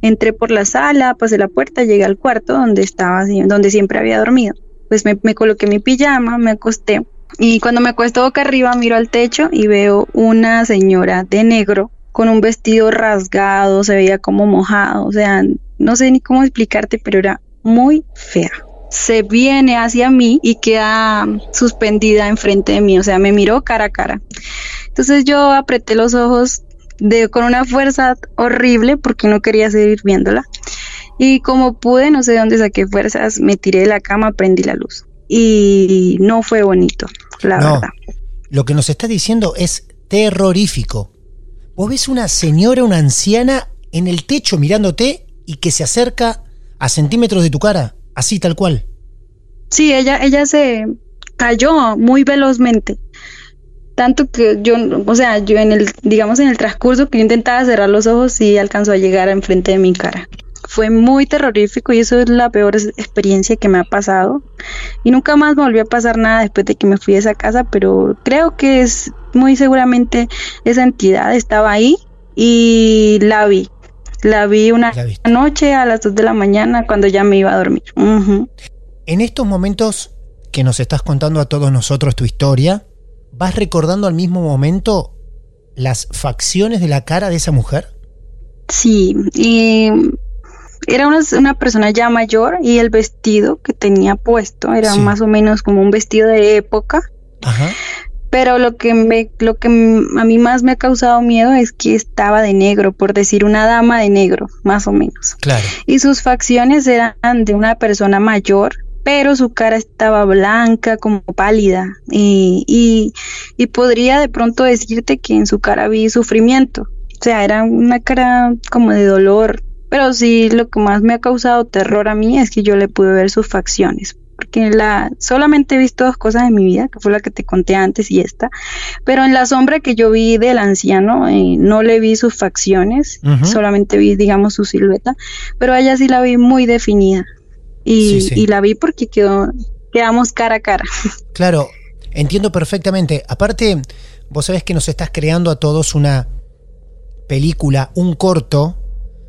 entré 0.03 0.33
por 0.33 0.51
la 0.51 0.65
sala, 0.65 1.15
pasé 1.15 1.39
la 1.39 1.49
puerta, 1.49 1.85
llegué 1.85 2.05
al 2.05 2.17
cuarto 2.17 2.53
donde 2.55 2.83
estaba, 2.83 3.25
donde 3.27 3.71
siempre 3.71 3.99
había 3.99 4.19
dormido. 4.19 4.55
Pues 4.89 5.05
me, 5.05 5.19
me 5.23 5.35
coloqué 5.35 5.67
mi 5.67 5.81
pijama, 5.81 6.39
me 6.39 6.53
acosté 6.53 7.03
y 7.39 7.61
cuando 7.61 7.81
me 7.81 7.91
acuesto 7.91 8.23
boca 8.23 8.43
arriba 8.43 8.75
miro 8.75 8.97
al 8.97 9.11
techo 9.11 9.49
y 9.53 9.67
veo 9.67 10.09
una 10.13 10.65
señora 10.65 11.25
de 11.25 11.45
negro 11.45 11.91
con 12.13 12.29
un 12.29 12.41
vestido 12.41 12.91
rasgado, 12.91 13.85
se 13.85 13.95
veía 13.95 14.19
como 14.19 14.47
mojado, 14.47 15.05
o 15.05 15.13
sea, 15.13 15.43
no 15.79 15.97
sé 15.97 16.11
ni 16.11 16.21
cómo 16.21 16.43
explicarte, 16.43 16.99
pero 16.99 17.19
era 17.19 17.43
muy 17.63 18.05
fea. 18.15 18.51
Se 18.97 19.23
viene 19.23 19.77
hacia 19.77 20.11
mí 20.11 20.41
y 20.43 20.57
queda 20.57 21.27
suspendida 21.53 22.29
enfrente 22.29 22.73
de 22.73 22.81
mí, 22.81 22.99
o 22.99 23.03
sea, 23.03 23.19
me 23.19 23.33
miró 23.33 23.63
cara 23.63 23.87
a 23.87 23.91
cara. 23.91 24.23
Entonces 24.89 25.25
yo 25.25 25.53
apreté 25.53 25.95
los 25.95 26.15
ojos 26.15 26.63
de, 26.99 27.29
con 27.29 27.45
una 27.45 27.65
fuerza 27.65 28.17
horrible 28.37 28.97
porque 28.97 29.29
no 29.29 29.41
quería 29.41 29.71
seguir 29.71 30.01
viéndola. 30.03 30.45
Y 31.19 31.41
como 31.41 31.79
pude, 31.79 32.11
no 32.11 32.23
sé 32.23 32.33
de 32.33 32.39
dónde 32.39 32.59
saqué 32.59 32.87
fuerzas, 32.87 33.39
me 33.41 33.57
tiré 33.57 33.81
de 33.81 33.87
la 33.87 34.01
cama, 34.01 34.33
prendí 34.33 34.63
la 34.63 34.75
luz. 34.75 35.07
Y 35.29 36.17
no 36.21 36.43
fue 36.43 36.63
bonito, 36.63 37.07
la 37.43 37.59
no, 37.59 37.75
verdad. 37.75 37.89
Lo 38.49 38.65
que 38.65 38.75
nos 38.75 38.89
está 38.89 39.09
diciendo 39.09 39.55
es 39.57 39.89
terrorífico. 40.09 41.13
Vos 41.75 41.91
ves 41.91 42.09
una 42.09 42.29
señora, 42.29 42.85
una 42.85 42.99
anciana 42.99 43.69
en 43.93 44.09
el 44.09 44.25
techo 44.25 44.57
mirándote 44.59 45.27
y 45.47 45.57
que 45.57 45.71
se 45.71 45.85
acerca 45.85 46.43
a 46.79 46.89
centímetros 46.89 47.43
de 47.43 47.51
tu 47.51 47.59
cara, 47.59 47.96
así 48.17 48.41
tal 48.41 48.57
cual. 48.57 48.85
Sí, 49.71 49.95
ella, 49.95 50.19
ella 50.25 50.47
se 50.47 50.87
cayó 51.37 51.97
muy 51.97 52.25
velozmente. 52.25 52.99
Tanto 53.95 54.31
que 54.31 54.59
yo, 54.63 54.77
o 55.07 55.15
sea, 55.15 55.39
yo 55.39 55.57
en 55.59 55.73
el, 55.73 55.91
digamos, 56.03 56.41
en 56.41 56.49
el 56.49 56.59
transcurso 56.59 57.09
que 57.09 57.19
yo 57.19 57.23
intentaba 57.23 57.65
cerrar 57.65 57.89
los 57.89 58.07
ojos, 58.07 58.33
sí 58.33 58.59
alcanzó 58.59 58.93
a 58.93 58.97
llegar 58.97 59.29
enfrente 59.29 59.71
de 59.71 59.79
mi 59.79 59.93
cara. 59.93 60.29
Fue 60.69 60.91
muy 60.91 61.27
terrorífico 61.27 61.93
y 61.93 62.01
eso 62.01 62.19
es 62.19 62.29
la 62.29 62.51
peor 62.51 62.77
experiencia 62.77 63.57
que 63.57 63.69
me 63.69 63.79
ha 63.79 63.85
pasado. 63.85 64.43
Y 65.05 65.13
nunca 65.13 65.37
más 65.37 65.57
me 65.57 65.63
volvió 65.63 65.83
a 65.83 65.87
pasar 65.87 66.19
nada 66.19 66.41
después 66.41 66.67
de 66.67 66.75
que 66.75 66.87
me 66.87 66.99
fui 66.99 67.15
de 67.15 67.21
esa 67.21 67.35
casa, 67.35 67.65
pero 67.65 68.19
creo 68.25 68.57
que 68.57 68.81
es 68.81 69.13
muy 69.33 69.57
seguramente 69.57 70.29
esa 70.65 70.83
entidad 70.83 71.35
estaba 71.35 71.71
ahí 71.71 71.97
y 72.35 73.19
la 73.23 73.47
vi. 73.47 73.69
La 74.23 74.47
vi 74.47 74.71
una 74.73 74.93
La 75.25 75.31
noche 75.31 75.75
a 75.75 75.85
las 75.87 76.01
2 76.01 76.15
de 76.15 76.23
la 76.23 76.33
mañana 76.33 76.87
cuando 76.87 77.07
ya 77.07 77.25
me 77.25 77.37
iba 77.39 77.53
a 77.53 77.57
dormir. 77.57 77.83
En 77.97 79.21
estos 79.21 79.47
momentos 79.47 80.13
que 80.53 80.65
nos 80.65 80.81
estás 80.81 81.03
contando 81.03 81.41
a 81.41 81.47
todos 81.47 81.71
nosotros 81.71 82.17
tu 82.17 82.25
historia, 82.25 82.87
¿vas 83.33 83.55
recordando 83.55 84.07
al 84.07 84.15
mismo 84.15 84.41
momento 84.43 85.13
las 85.75 86.09
facciones 86.13 86.81
de 86.81 86.89
la 86.89 87.05
cara 87.05 87.29
de 87.29 87.37
esa 87.37 87.53
mujer? 87.53 87.95
Sí, 88.69 89.15
y 89.35 89.91
era 90.89 91.07
una, 91.07 91.21
una 91.39 91.55
persona 91.55 91.91
ya 91.91 92.09
mayor 92.11 92.59
y 92.63 92.79
el 92.79 92.91
vestido 92.91 93.61
que 93.61 93.73
tenía 93.75 94.17
puesto 94.17 94.73
era 94.73 94.93
Sí. 94.93 95.01
más 95.01 95.21
o 95.21 95.27
menos 95.27 95.63
como 95.63 95.83
un 95.83 95.91
vestido 95.91 96.29
de 96.29 96.57
época. 96.57 97.03
Ajá. 97.43 97.69
Pero 98.31 98.59
lo 98.59 98.77
que 98.77 98.95
me, 98.95 99.31
lo 99.39 99.55
que 99.57 99.69
a 99.69 100.25
mí 100.25 100.39
más 100.39 100.63
me 100.63 100.73
ha 100.73 100.77
causado 100.77 101.21
miedo 101.23 101.53
es 101.53 101.73
que 101.73 101.95
estaba 101.95 102.43
de 102.43 102.55
negro, 102.55 102.93
por 102.93 103.15
decir 103.15 103.45
una 103.45 103.67
dama 103.67 104.01
de 104.01 104.11
negro, 104.11 104.47
más 104.63 104.87
o 104.87 104.93
menos. 104.93 105.37
Claro. 105.41 105.65
Y 105.87 106.01
sus 106.01 106.23
facciones 106.23 106.87
eran 106.87 107.45
de 107.45 107.55
una 107.55 107.77
persona 107.77 108.21
mayor, 108.21 108.75
pero 109.05 109.37
su 109.37 109.53
cara 109.53 109.77
estaba 109.77 110.25
blanca, 110.25 110.97
como 110.97 111.23
pálida. 111.23 111.87
Y, 112.11 112.65
y, 112.67 113.13
y 113.57 113.69
podría 113.69 114.19
de 114.19 114.29
pronto 114.29 114.65
decirte 114.65 115.19
que 115.19 115.35
en 115.35 115.47
su 115.47 115.61
cara 115.61 115.87
vi 115.87 116.11
sufrimiento. 116.11 116.83
O 116.83 117.25
sea, 117.25 117.45
era 117.45 117.63
una 117.63 118.01
cara 118.01 118.55
como 118.71 118.91
de 118.91 119.05
dolor. 119.05 119.63
Pero 119.89 120.13
sí, 120.13 120.51
lo 120.51 120.69
que 120.69 120.81
más 120.81 121.03
me 121.03 121.15
ha 121.15 121.21
causado 121.21 121.65
terror 121.65 122.09
a 122.09 122.17
mí 122.17 122.41
es 122.41 122.51
que 122.51 122.65
yo 122.65 122.75
le 122.75 122.89
pude 122.89 123.13
ver 123.13 123.31
sus 123.31 123.47
facciones. 123.47 124.17
Porque 124.37 124.71
la, 124.71 125.11
solamente 125.19 125.75
he 125.77 125.79
visto 125.79 126.05
dos 126.05 126.17
cosas 126.19 126.43
en 126.45 126.55
mi 126.55 126.65
vida, 126.65 126.89
que 126.89 127.01
fue 127.01 127.11
la 127.11 127.21
que 127.21 127.31
te 127.31 127.43
conté 127.45 127.75
antes 127.75 128.11
y 128.11 128.21
esta. 128.21 128.51
Pero 129.05 129.25
en 129.25 129.33
la 129.33 129.47
sombra 129.47 129.81
que 129.81 129.95
yo 129.95 130.11
vi 130.11 130.37
del 130.37 130.59
anciano, 130.59 131.27
eh, 131.27 131.57
no 131.59 131.83
le 131.83 132.01
vi 132.01 132.17
sus 132.17 132.35
facciones, 132.37 133.21
solamente 133.45 133.97
vi, 133.97 134.15
digamos, 134.15 134.55
su 134.55 134.65
silueta. 134.67 135.17
Pero 135.59 135.73
a 135.73 135.81
ella 135.81 135.97
sí 135.97 136.07
la 136.07 136.21
vi 136.21 136.37
muy 136.37 136.67
definida. 136.67 137.25
Y, 137.83 138.21
Sí, 138.21 138.29
sí. 138.29 138.41
y 138.43 138.47
la 138.47 138.61
vi 138.61 138.75
porque 138.75 139.07
quedó, 139.07 139.51
quedamos 139.93 140.33
cara 140.33 140.57
a 140.57 140.61
cara. 140.61 140.85
Claro, 141.33 141.69
entiendo 142.11 142.53
perfectamente. 142.53 143.23
Aparte, 143.29 143.81
vos 144.29 144.45
sabés 144.47 144.65
que 144.65 144.75
nos 144.75 144.89
estás 144.89 145.11
creando 145.13 145.51
a 145.51 145.57
todos 145.57 145.95
una 145.95 146.29
película, 147.29 147.91
un 147.95 148.15
corto 148.15 148.77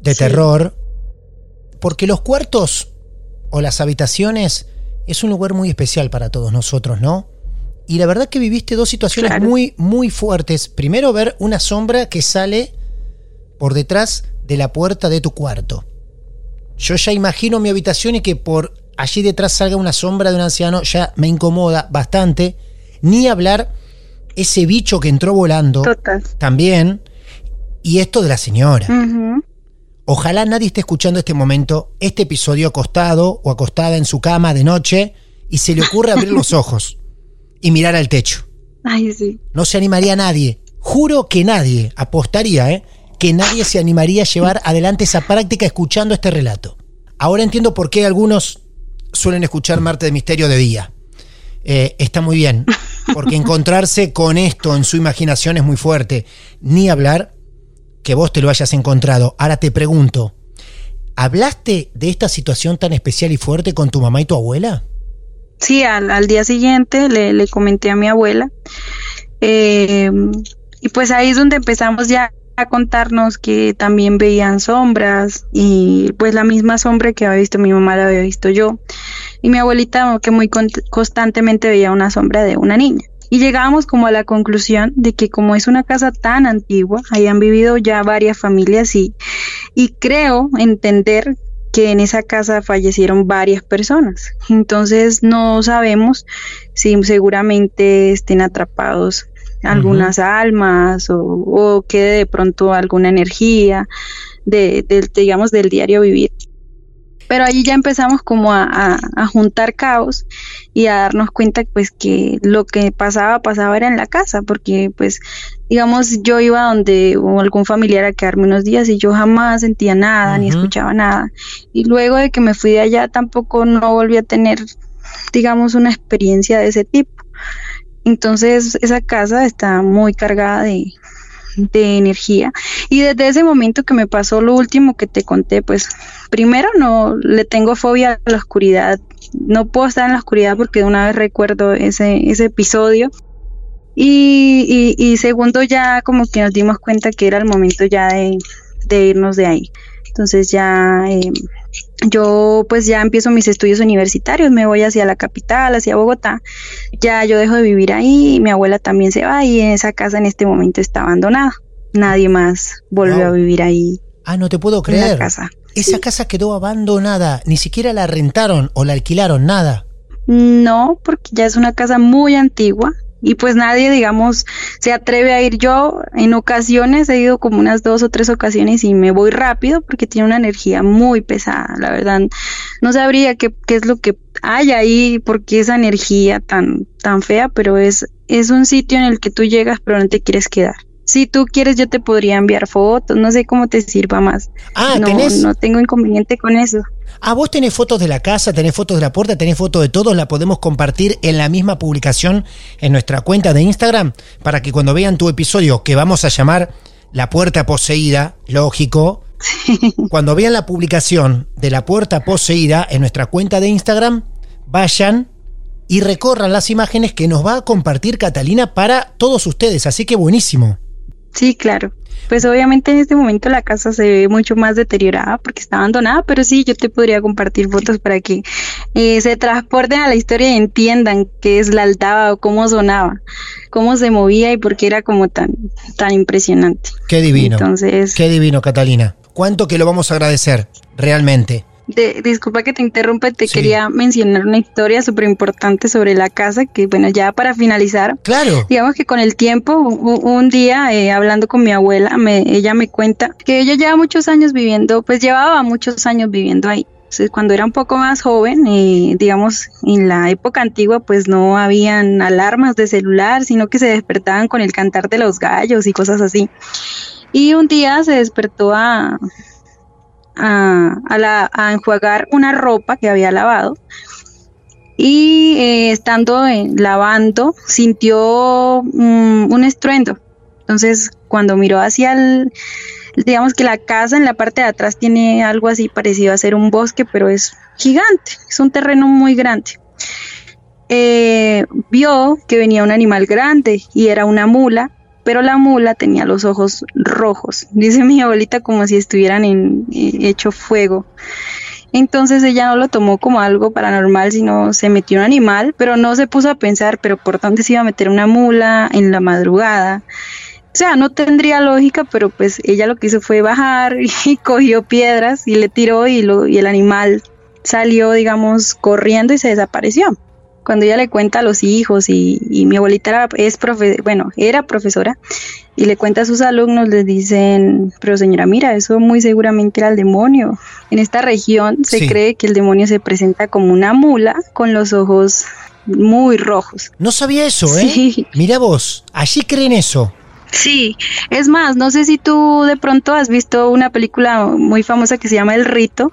de 0.01 0.13
Sí. 0.13 0.19
terror, 0.19 0.75
porque 1.79 2.07
los 2.07 2.21
cuartos 2.21 2.93
o 3.51 3.61
las 3.61 3.79
habitaciones 3.81 4.67
es 5.07 5.23
un 5.23 5.29
lugar 5.29 5.53
muy 5.53 5.69
especial 5.69 6.09
para 6.09 6.29
todos 6.29 6.51
nosotros, 6.51 7.01
¿no? 7.01 7.27
Y 7.87 7.97
la 7.99 8.05
verdad 8.05 8.27
que 8.29 8.39
viviste 8.39 8.75
dos 8.75 8.89
situaciones 8.89 9.31
Claro. 9.31 9.45
muy, 9.45 9.73
muy 9.77 10.09
fuertes. 10.09 10.67
Primero, 10.67 11.13
ver 11.13 11.35
una 11.39 11.59
sombra 11.59 12.09
que 12.09 12.21
sale 12.21 12.73
por 13.57 13.73
detrás 13.73 14.25
de 14.45 14.57
la 14.57 14.73
puerta 14.73 15.07
de 15.09 15.21
tu 15.21 15.31
cuarto. 15.31 15.85
Yo 16.77 16.95
ya 16.95 17.11
imagino 17.13 17.59
mi 17.59 17.69
habitación 17.69 18.15
y 18.15 18.21
que 18.21 18.35
por 18.35 18.73
allí 18.97 19.21
detrás 19.21 19.53
salga 19.53 19.77
una 19.77 19.93
sombra 19.93 20.29
de 20.31 20.35
un 20.35 20.41
anciano 20.41 20.81
ya 20.83 21.13
me 21.15 21.27
incomoda 21.27 21.87
bastante. 21.91 22.57
Ni 23.01 23.27
hablar 23.27 23.71
ese 24.35 24.65
bicho 24.65 24.99
que 24.99 25.09
entró 25.09 25.33
volando 25.33 25.81
Total. 25.81 26.21
también. 26.37 27.01
Y 27.83 27.99
esto 27.99 28.21
de 28.21 28.27
la 28.29 28.37
señora. 28.37 28.85
Ujú. 28.87 29.43
Ojalá 30.09 30.45
nadie 30.45 30.67
esté 30.67 30.79
escuchando 30.79 31.19
este 31.19 31.33
momento, 31.33 31.91
este 31.99 32.23
episodio 32.23 32.69
acostado 32.69 33.41
o 33.43 33.51
acostada 33.51 33.97
en 33.97 34.05
su 34.05 34.21
cama 34.21 34.53
de 34.53 34.63
noche 34.63 35.13
y 35.49 35.57
se 35.57 35.75
le 35.75 35.81
ocurre 35.81 36.13
abrir 36.13 36.31
los 36.31 36.53
ojos 36.53 36.97
y 37.59 37.71
mirar 37.71 37.93
al 37.93 38.07
techo. 38.07 38.47
Ay, 38.85 39.11
sí. 39.11 39.41
No 39.51 39.65
se 39.65 39.75
animaría 39.75 40.15
nadie. 40.15 40.61
Juro 40.79 41.27
que 41.27 41.43
nadie, 41.43 41.91
apostaría, 41.97 42.71
¿eh? 42.71 42.83
que 43.19 43.33
nadie 43.33 43.65
se 43.65 43.79
animaría 43.79 44.21
a 44.21 44.25
llevar 44.25 44.61
adelante 44.63 45.03
esa 45.03 45.27
práctica 45.27 45.65
escuchando 45.65 46.13
este 46.13 46.31
relato. 46.31 46.77
Ahora 47.19 47.43
entiendo 47.43 47.73
por 47.73 47.89
qué 47.89 48.05
algunos 48.05 48.61
suelen 49.11 49.43
escuchar 49.43 49.81
Marte 49.81 50.05
de 50.05 50.13
Misterio 50.13 50.47
de 50.47 50.55
día. 50.55 50.93
Eh, 51.65 51.97
está 51.99 52.21
muy 52.21 52.37
bien, 52.37 52.65
porque 53.13 53.35
encontrarse 53.35 54.13
con 54.13 54.37
esto 54.37 54.73
en 54.73 54.85
su 54.85 54.95
imaginación 54.95 55.57
es 55.57 55.65
muy 55.65 55.75
fuerte. 55.75 56.25
Ni 56.61 56.89
hablar 56.89 57.33
que 58.07 58.15
vos 58.15 58.31
te 58.31 58.39
lo 58.41 58.49
hayas 58.49 58.71
encontrado. 58.71 59.35
Ahora 59.37 59.57
te 59.57 59.69
pregunto, 59.69 60.33
¿hablaste 61.17 61.91
de 61.93 62.07
esta 62.09 62.29
situación 62.29 62.77
tan 62.77 62.93
especial 62.93 63.33
y 63.33 63.37
fuerte 63.37 63.73
con 63.73 63.89
tu 63.89 63.99
mamá 63.99 64.21
y 64.21 64.25
tu 64.25 64.33
abuela? 64.33 64.85
Sí, 65.59 65.83
al, 65.83 66.09
al 66.09 66.25
día 66.27 66.45
siguiente 66.45 67.09
le, 67.09 67.45
comenté 67.49 67.89
a 67.89 67.97
mi 67.97 68.07
abuela. 68.07 68.47
eh, 69.41 70.09
y 70.79 70.87
pues 70.87 71.11
ahí 71.11 71.31
es 71.31 71.35
donde 71.37 71.57
empezamos 71.57 72.07
ya 72.07 72.31
a 72.55 72.65
contarnos 72.67 73.37
que 73.37 73.73
también 73.73 74.17
veían 74.17 74.61
sombras 74.61 75.45
y 75.51 76.13
pues 76.17 76.33
la 76.33 76.45
misma 76.45 76.77
sombra 76.77 77.11
que 77.11 77.25
había 77.25 77.39
visto 77.41 77.59
mi 77.59 77.73
mamá 77.73 77.97
la 77.97 78.07
había 78.07 78.21
visto 78.21 78.47
yo. 78.47 78.79
Y 79.41 79.49
mi 79.49 79.57
abuelita 79.57 80.17
que 80.21 80.31
muy 80.31 80.47
con- 80.47 80.69
constantemente 80.91 81.67
veía 81.67 81.91
una 81.91 82.09
sombra 82.09 82.45
de 82.45 82.55
una 82.55 82.77
niña. 82.77 83.05
Y 83.29 83.39
llegábamos 83.39 83.85
como 83.85 84.07
a 84.07 84.11
la 84.11 84.23
conclusión 84.23 84.93
de 84.95 85.13
que 85.13 85.29
como 85.29 85.55
es 85.55 85.67
una 85.67 85.83
casa 85.83 86.11
tan 86.11 86.45
antigua, 86.45 87.01
ahí 87.11 87.27
han 87.27 87.39
vivido 87.39 87.77
ya 87.77 88.03
varias 88.03 88.37
familias 88.37 88.95
y, 88.95 89.13
y 89.75 89.89
creo 89.99 90.49
entender 90.57 91.35
que 91.71 91.91
en 91.91 91.99
esa 91.99 92.23
casa 92.23 92.61
fallecieron 92.61 93.27
varias 93.27 93.63
personas. 93.63 94.31
Entonces 94.49 95.21
no 95.23 95.61
sabemos 95.61 96.25
si 96.73 97.01
seguramente 97.03 98.11
estén 98.11 98.41
atrapados 98.41 99.29
algunas 99.63 100.19
almas 100.19 101.09
o, 101.09 101.19
o 101.21 101.81
quede 101.81 102.17
de 102.17 102.25
pronto 102.25 102.73
alguna 102.73 103.09
energía 103.09 103.87
de, 104.45 104.85
del, 104.87 105.09
digamos, 105.13 105.51
del 105.51 105.69
diario 105.69 106.01
vivir. 106.01 106.31
Pero 107.27 107.43
allí 107.43 107.63
ya 107.63 107.73
empezamos 107.73 108.21
como 108.23 108.53
a, 108.53 108.63
a- 108.63 108.99
a 109.15 109.27
juntar 109.27 109.73
caos 109.75 110.25
y 110.73 110.87
a 110.87 110.95
darnos 110.95 111.29
cuenta 111.31 111.63
pues 111.73 111.91
que 111.91 112.37
lo 112.41 112.65
que 112.65 112.91
pasaba, 112.91 113.41
pasaba 113.41 113.75
era 113.77 113.87
en 113.87 113.97
la 113.97 114.07
casa, 114.07 114.41
porque 114.41 114.91
pues 114.95 115.19
digamos 115.69 116.23
yo 116.23 116.39
iba 116.39 116.61
donde 116.61 117.17
o 117.17 117.39
algún 117.41 117.65
familiar 117.65 118.05
a 118.05 118.13
quedarme 118.13 118.43
unos 118.43 118.63
días 118.63 118.87
y 118.89 118.97
yo 118.97 119.11
jamás 119.13 119.61
sentía 119.61 119.95
nada 119.95 120.37
ni 120.37 120.49
escuchaba 120.49 120.93
nada. 120.93 121.29
Y 121.73 121.83
luego 121.85 122.15
de 122.15 122.29
que 122.31 122.41
me 122.41 122.53
fui 122.53 122.71
de 122.71 122.79
allá 122.81 123.07
tampoco 123.07 123.65
no 123.65 123.91
volví 123.93 124.17
a 124.17 124.23
tener 124.23 124.59
digamos 125.33 125.75
una 125.75 125.89
experiencia 125.89 126.59
de 126.59 126.67
ese 126.67 126.85
tipo. 126.85 127.11
Entonces 128.03 128.77
esa 128.81 129.01
casa 129.01 129.45
está 129.45 129.81
muy 129.81 130.13
cargada 130.13 130.63
de, 130.63 130.85
de 131.57 131.97
energía. 131.97 132.51
Y 132.89 133.01
desde 133.01 133.27
ese 133.27 133.43
momento 133.43 133.83
que 133.83 133.93
me 133.93 134.07
pasó 134.07 134.41
lo 134.41 134.55
último 134.55 134.95
que 134.95 135.07
te 135.07 135.23
conté, 135.23 135.61
pues 135.61 135.89
primero 136.29 136.69
no 136.77 137.17
le 137.17 137.43
tengo 137.45 137.75
fobia 137.75 138.19
a 138.25 138.29
la 138.29 138.37
oscuridad. 138.37 138.99
No 139.33 139.65
puedo 139.65 139.87
estar 139.87 140.05
en 140.05 140.13
la 140.13 140.19
oscuridad 140.19 140.55
porque 140.55 140.79
de 140.79 140.85
una 140.85 141.07
vez 141.07 141.15
recuerdo 141.15 141.73
ese, 141.73 142.29
ese 142.29 142.45
episodio. 142.45 143.11
Y, 143.95 144.95
y, 144.97 145.03
y 145.03 145.17
segundo 145.17 145.63
ya 145.63 146.03
como 146.03 146.25
que 146.27 146.41
nos 146.41 146.53
dimos 146.53 146.77
cuenta 146.77 147.09
que 147.11 147.25
era 147.25 147.39
el 147.39 147.45
momento 147.45 147.83
ya 147.85 148.09
de, 148.09 148.37
de 148.85 149.05
irnos 149.07 149.35
de 149.35 149.47
ahí. 149.47 149.71
Entonces 150.07 150.51
ya 150.51 151.05
eh, 151.09 151.31
yo 152.05 152.65
pues 152.69 152.85
ya 152.85 153.01
empiezo 153.01 153.31
mis 153.31 153.47
estudios 153.47 153.79
universitarios, 153.79 154.51
me 154.51 154.65
voy 154.65 154.83
hacia 154.83 155.05
la 155.05 155.15
capital, 155.15 155.75
hacia 155.75 155.95
Bogotá. 155.95 156.41
Ya 157.01 157.25
yo 157.25 157.37
dejo 157.39 157.55
de 157.55 157.63
vivir 157.63 157.91
ahí, 157.93 158.35
y 158.35 158.39
mi 158.39 158.49
abuela 158.51 158.77
también 158.79 159.11
se 159.11 159.25
va 159.25 159.43
y 159.43 159.61
esa 159.61 159.93
casa 159.93 160.17
en 160.17 160.25
este 160.25 160.45
momento 160.45 160.79
está 160.81 161.01
abandonada. 161.01 161.53
Nadie 161.93 162.29
más 162.29 162.83
volvió 162.91 163.17
Wow. 163.17 163.27
a 163.27 163.31
vivir 163.31 163.61
ahí 163.63 163.99
Ah, 164.25 164.37
no 164.37 164.49
te 164.49 164.59
puedo 164.59 164.77
la 164.77 164.83
creer. 164.83 165.17
casa. 165.17 165.49
Esa 165.73 165.99
casa 165.99 166.25
quedó 166.27 166.53
abandonada, 166.53 167.41
ni 167.45 167.55
siquiera 167.57 167.93
la 167.93 168.07
rentaron 168.07 168.71
o 168.73 168.83
la 168.83 168.93
alquilaron, 168.93 169.45
nada. 169.45 169.85
No, 170.25 170.99
porque 171.03 171.29
ya 171.33 171.45
es 171.45 171.55
una 171.55 171.73
casa 171.73 171.97
muy 171.97 172.35
antigua 172.35 172.91
y 173.21 173.35
pues 173.35 173.55
nadie, 173.55 173.89
digamos, 173.89 174.45
se 174.79 174.93
atreve 174.93 175.33
a 175.33 175.41
ir. 175.41 175.57
Yo 175.57 176.01
en 176.13 176.33
ocasiones 176.33 177.09
he 177.09 177.19
ido 177.19 177.37
como 177.37 177.59
unas 177.59 177.83
dos 177.83 178.03
o 178.03 178.09
tres 178.09 178.29
ocasiones 178.29 178.83
y 178.83 178.93
me 178.93 179.11
voy 179.11 179.31
rápido 179.31 179.81
porque 179.81 180.07
tiene 180.07 180.27
una 180.27 180.37
energía 180.37 180.83
muy 180.83 181.21
pesada, 181.21 181.75
la 181.79 181.91
verdad. 181.91 182.21
No 182.81 182.93
sabría 182.93 183.35
qué, 183.35 183.53
qué 183.65 183.75
es 183.75 183.85
lo 183.85 183.97
que 183.97 184.17
hay 184.41 184.71
ahí, 184.71 185.19
porque 185.19 185.59
esa 185.59 185.75
energía 185.75 186.39
tan, 186.39 186.87
tan 187.01 187.21
fea, 187.21 187.49
pero 187.49 187.77
es, 187.77 188.05
es 188.27 188.49
un 188.49 188.65
sitio 188.65 188.97
en 188.97 189.05
el 189.05 189.19
que 189.19 189.31
tú 189.31 189.43
llegas 189.43 189.79
pero 189.83 189.99
no 189.99 190.07
te 190.07 190.21
quieres 190.21 190.49
quedar. 190.49 190.75
Si 191.05 191.25
tú 191.25 191.45
quieres, 191.45 191.77
yo 191.77 191.87
te 191.87 192.01
podría 192.01 192.35
enviar 192.35 192.67
fotos, 192.67 193.15
no 193.15 193.31
sé 193.31 193.45
cómo 193.45 193.67
te 193.67 193.79
sirva 193.79 194.19
más. 194.19 194.51
Ah, 194.75 194.97
no, 194.99 195.07
tenés. 195.07 195.41
no 195.41 195.55
tengo 195.55 195.79
inconveniente 195.79 196.37
con 196.37 196.57
eso. 196.57 196.79
Ah, 197.21 197.33
vos 197.33 197.49
tenés 197.49 197.73
fotos 197.73 197.99
de 197.99 198.07
la 198.07 198.19
casa, 198.19 198.53
tenés 198.53 198.75
fotos 198.75 198.97
de 198.97 199.01
la 199.01 199.11
puerta, 199.11 199.37
tenés 199.37 199.57
fotos 199.57 199.81
de 199.81 199.89
todos, 199.89 200.15
la 200.15 200.27
podemos 200.27 200.59
compartir 200.59 201.17
en 201.21 201.37
la 201.37 201.49
misma 201.49 201.79
publicación 201.79 202.45
en 202.79 202.91
nuestra 202.91 203.21
cuenta 203.21 203.53
de 203.53 203.61
Instagram 203.61 204.13
para 204.43 204.61
que 204.61 204.71
cuando 204.71 204.93
vean 204.93 205.17
tu 205.17 205.29
episodio 205.29 205.83
que 205.83 205.95
vamos 205.95 206.25
a 206.25 206.29
llamar 206.29 206.73
La 207.11 207.29
Puerta 207.29 207.65
Poseída, 207.65 208.35
lógico, 208.47 209.23
cuando 210.09 210.35
vean 210.35 210.53
la 210.53 210.65
publicación 210.65 211.49
de 211.55 211.71
La 211.71 211.85
Puerta 211.85 212.23
Poseída 212.23 212.85
en 212.89 213.01
nuestra 213.01 213.27
cuenta 213.27 213.59
de 213.59 213.67
Instagram, 213.67 214.23
vayan 214.67 215.29
y 215.87 216.01
recorran 216.01 216.51
las 216.51 216.69
imágenes 216.69 217.13
que 217.13 217.27
nos 217.27 217.45
va 217.45 217.57
a 217.57 217.61
compartir 217.61 218.17
Catalina 218.17 218.73
para 218.73 219.13
todos 219.17 219.47
ustedes. 219.47 219.85
Así 219.85 220.05
que 220.05 220.15
buenísimo. 220.15 220.77
Sí, 221.33 221.55
claro. 221.55 221.93
Pues 222.29 222.43
obviamente 222.45 222.91
en 222.91 222.97
este 222.97 223.15
momento 223.15 223.49
la 223.49 223.61
casa 223.61 223.93
se 223.93 224.03
ve 224.03 224.27
mucho 224.27 224.55
más 224.55 224.75
deteriorada 224.75 225.37
porque 225.37 225.61
está 225.61 225.77
abandonada, 225.77 226.23
pero 226.23 226.43
sí, 226.43 226.63
yo 226.65 226.75
te 226.75 226.89
podría 226.89 227.21
compartir 227.21 227.69
fotos 227.69 227.99
para 227.99 228.19
que 228.19 228.43
eh, 228.93 229.21
se 229.21 229.37
transporten 229.37 229.99
a 229.99 230.07
la 230.07 230.15
historia 230.15 230.51
y 230.51 230.57
entiendan 230.57 231.27
qué 231.41 231.59
es 231.59 231.73
la 231.73 231.83
altava 231.83 232.33
o 232.33 232.37
cómo 232.37 232.67
sonaba, 232.67 233.21
cómo 233.69 233.95
se 233.95 234.11
movía 234.11 234.51
y 234.51 234.57
por 234.57 234.75
qué 234.75 234.87
era 234.87 235.01
como 235.01 235.29
tan, 235.29 235.51
tan 235.95 236.11
impresionante. 236.11 236.89
Qué 237.07 237.21
divino. 237.21 237.57
Entonces, 237.57 238.13
qué 238.13 238.29
divino, 238.29 238.61
Catalina. 238.61 239.15
¿Cuánto 239.33 239.67
que 239.67 239.77
lo 239.77 239.85
vamos 239.85 240.11
a 240.11 240.15
agradecer, 240.15 240.67
realmente? 240.97 241.63
Disculpa 241.87 242.63
que 242.63 242.73
te 242.73 242.81
interrumpa, 242.81 243.31
te 243.31 243.47
quería 243.47 243.89
mencionar 243.89 244.45
una 244.45 244.57
historia 244.57 245.01
súper 245.01 245.25
importante 245.25 245.87
sobre 245.87 246.13
la 246.13 246.29
casa, 246.29 246.65
que 246.65 246.87
bueno, 246.87 247.09
ya 247.09 247.31
para 247.31 247.53
finalizar, 247.53 248.17
claro. 248.23 248.65
digamos 248.69 248.93
que 248.93 249.05
con 249.05 249.19
el 249.19 249.35
tiempo, 249.35 249.77
un, 249.77 250.49
día 250.49 250.93
eh, 250.93 251.11
hablando 251.11 251.47
con 251.47 251.63
mi 251.63 251.71
abuela, 251.71 252.17
me, 252.17 252.39
ella 252.39 252.73
me 252.73 252.89
cuenta 252.89 253.35
que 253.45 253.59
ella 253.59 253.75
lleva 253.75 253.95
muchos 253.95 254.27
años 254.27 254.53
viviendo, 254.53 255.01
pues 255.01 255.19
llevaba 255.19 255.63
muchos 255.63 256.05
años 256.05 256.29
viviendo 256.29 256.69
ahí. 256.69 256.85
Entonces, 257.07 257.29
cuando 257.29 257.53
era 257.53 257.63
un 257.63 257.71
poco 257.71 257.97
más 257.97 258.21
joven, 258.21 258.67
eh, 258.67 259.15
digamos, 259.17 259.69
en 259.83 260.09
la 260.09 260.29
época 260.29 260.61
antigua, 260.61 260.99
pues 260.99 261.29
no 261.29 261.57
habían 261.57 262.21
alarmas 262.21 262.75
de 262.75 262.85
celular, 262.85 263.45
sino 263.45 263.69
que 263.69 263.79
se 263.79 263.85
despertaban 263.85 264.49
con 264.49 264.59
el 264.59 264.73
cantar 264.73 265.07
de 265.07 265.17
los 265.17 265.39
gallos 265.39 265.87
y 265.87 265.93
cosas 265.93 266.19
así. 266.19 266.49
Y 267.31 267.53
un 267.53 267.69
día 267.69 268.03
se 268.03 268.11
despertó 268.11 268.73
a, 268.73 269.19
a, 270.37 271.49
a 271.51 271.73
enjuagar 271.73 272.27
una 272.31 272.51
ropa 272.51 272.97
que 272.97 273.09
había 273.09 273.31
lavado 273.31 273.75
y 274.97 275.55
eh, 275.59 275.91
estando 275.91 276.43
lavando 276.75 277.55
sintió 277.67 278.81
mm, 278.83 279.53
un 279.53 279.63
estruendo. 279.63 280.19
Entonces 280.61 281.11
cuando 281.27 281.55
miró 281.55 281.79
hacia 281.79 282.13
el, 282.13 282.51
digamos 283.15 283.53
que 283.53 283.63
la 283.63 283.77
casa 283.77 284.17
en 284.17 284.25
la 284.25 284.33
parte 284.33 284.61
de 284.61 284.67
atrás 284.67 284.97
tiene 284.97 285.43
algo 285.43 285.67
así 285.67 285.87
parecido 285.87 286.33
a 286.33 286.37
ser 286.37 286.55
un 286.55 286.71
bosque, 286.71 287.05
pero 287.05 287.29
es 287.29 287.53
gigante, 287.77 288.33
es 288.49 288.59
un 288.59 288.71
terreno 288.71 289.07
muy 289.07 289.35
grande. 289.35 289.79
Eh, 290.89 291.65
vio 291.91 292.37
que 292.47 292.57
venía 292.57 292.83
un 292.83 292.91
animal 292.91 293.25
grande 293.25 293.81
y 293.93 294.07
era 294.07 294.25
una 294.25 294.47
mula 294.47 294.91
pero 295.27 295.41
la 295.41 295.57
mula 295.57 295.93
tenía 295.93 296.23
los 296.23 296.45
ojos 296.45 296.85
rojos, 296.95 297.67
dice 297.71 298.05
mi 298.05 298.21
abuelita 298.21 298.61
como 298.61 298.87
si 298.87 298.95
estuvieran 298.95 299.43
en, 299.43 299.85
eh, 299.91 300.19
hecho 300.21 300.53
fuego. 300.53 301.05
Entonces 301.91 302.43
ella 302.43 302.67
no 302.67 302.77
lo 302.77 302.87
tomó 302.87 303.17
como 303.17 303.41
algo 303.41 303.71
paranormal, 303.71 304.31
sino 304.31 304.71
se 304.71 304.87
metió 304.87 305.17
un 305.17 305.25
animal, 305.25 305.75
pero 305.77 305.97
no 305.97 306.15
se 306.15 306.27
puso 306.27 306.49
a 306.49 306.55
pensar, 306.55 306.99
pero 306.99 307.17
por 307.17 307.41
dónde 307.41 307.63
se 307.63 307.73
iba 307.73 307.81
a 307.81 307.83
meter 307.83 308.07
una 308.07 308.25
mula 308.25 308.89
en 308.89 309.11
la 309.11 309.19
madrugada. 309.19 310.01
O 310.67 310.77
sea, 310.77 310.95
no 310.95 311.09
tendría 311.09 311.59
lógica, 311.59 312.05
pero 312.05 312.29
pues 312.29 312.61
ella 312.63 312.87
lo 312.87 312.95
que 312.95 313.07
hizo 313.07 313.19
fue 313.19 313.41
bajar 313.41 313.97
y 314.25 314.37
cogió 314.37 314.83
piedras 314.83 315.45
y 315.45 315.55
le 315.55 315.67
tiró 315.67 316.07
y, 316.07 316.21
lo, 316.21 316.47
y 316.47 316.57
el 316.57 316.67
animal 316.67 317.21
salió, 317.63 318.13
digamos, 318.13 318.75
corriendo 318.75 319.33
y 319.33 319.37
se 319.37 319.49
desapareció 319.49 320.17
cuando 320.67 320.83
ella 320.83 320.97
le 320.97 321.07
cuenta 321.07 321.39
a 321.39 321.43
los 321.43 321.63
hijos 321.63 322.09
y, 322.09 322.65
mi 322.67 322.75
abuelita 322.75 323.09
era, 323.09 323.29
es 323.37 323.55
profe, 323.55 324.01
bueno, 324.03 324.33
era 324.35 324.63
profesora 324.63 325.17
y 325.77 325.85
le 325.85 325.95
cuenta 325.95 326.23
a 326.23 326.25
sus 326.25 326.41
alumnos, 326.41 326.89
les 326.89 327.05
dicen, 327.05 327.93
pero 328.01 328.17
señora, 328.17 328.45
mira, 328.45 328.75
eso 328.75 328.99
muy 328.99 329.21
seguramente 329.21 329.79
era 329.79 329.87
el 329.87 329.95
demonio. 329.95 330.59
En 330.91 330.99
esta 330.99 331.21
región 331.21 331.85
se 331.85 332.05
cree 332.05 332.35
que 332.35 332.47
el 332.47 332.53
demonio 332.53 332.85
se 332.85 332.99
presenta 332.99 333.47
como 333.47 333.71
una 333.71 333.93
mula 333.93 334.35
con 334.51 334.73
los 334.73 334.91
ojos 334.91 335.45
muy 335.85 336.35
rojos. 336.35 336.91
No 336.99 337.13
sabía 337.13 337.45
eso, 337.45 337.67
¿eh? 337.79 338.27
Mira 338.35 338.57
vos, 338.57 339.05
allí 339.13 339.43
creen 339.43 339.71
eso. 339.71 340.11
Sí, 340.51 340.97
es 341.29 341.47
más, 341.47 341.77
no 341.77 341.91
sé 341.91 342.03
si 342.03 342.17
tú 342.17 342.63
de 342.63 342.75
pronto 342.75 343.13
has 343.13 343.29
visto 343.29 343.69
una 343.69 343.89
película 343.89 344.47
muy 344.47 344.83
famosa 344.83 345.17
que 345.17 345.29
se 345.29 345.35
llama 345.35 345.55
El 345.55 345.63
Rito. 345.63 346.11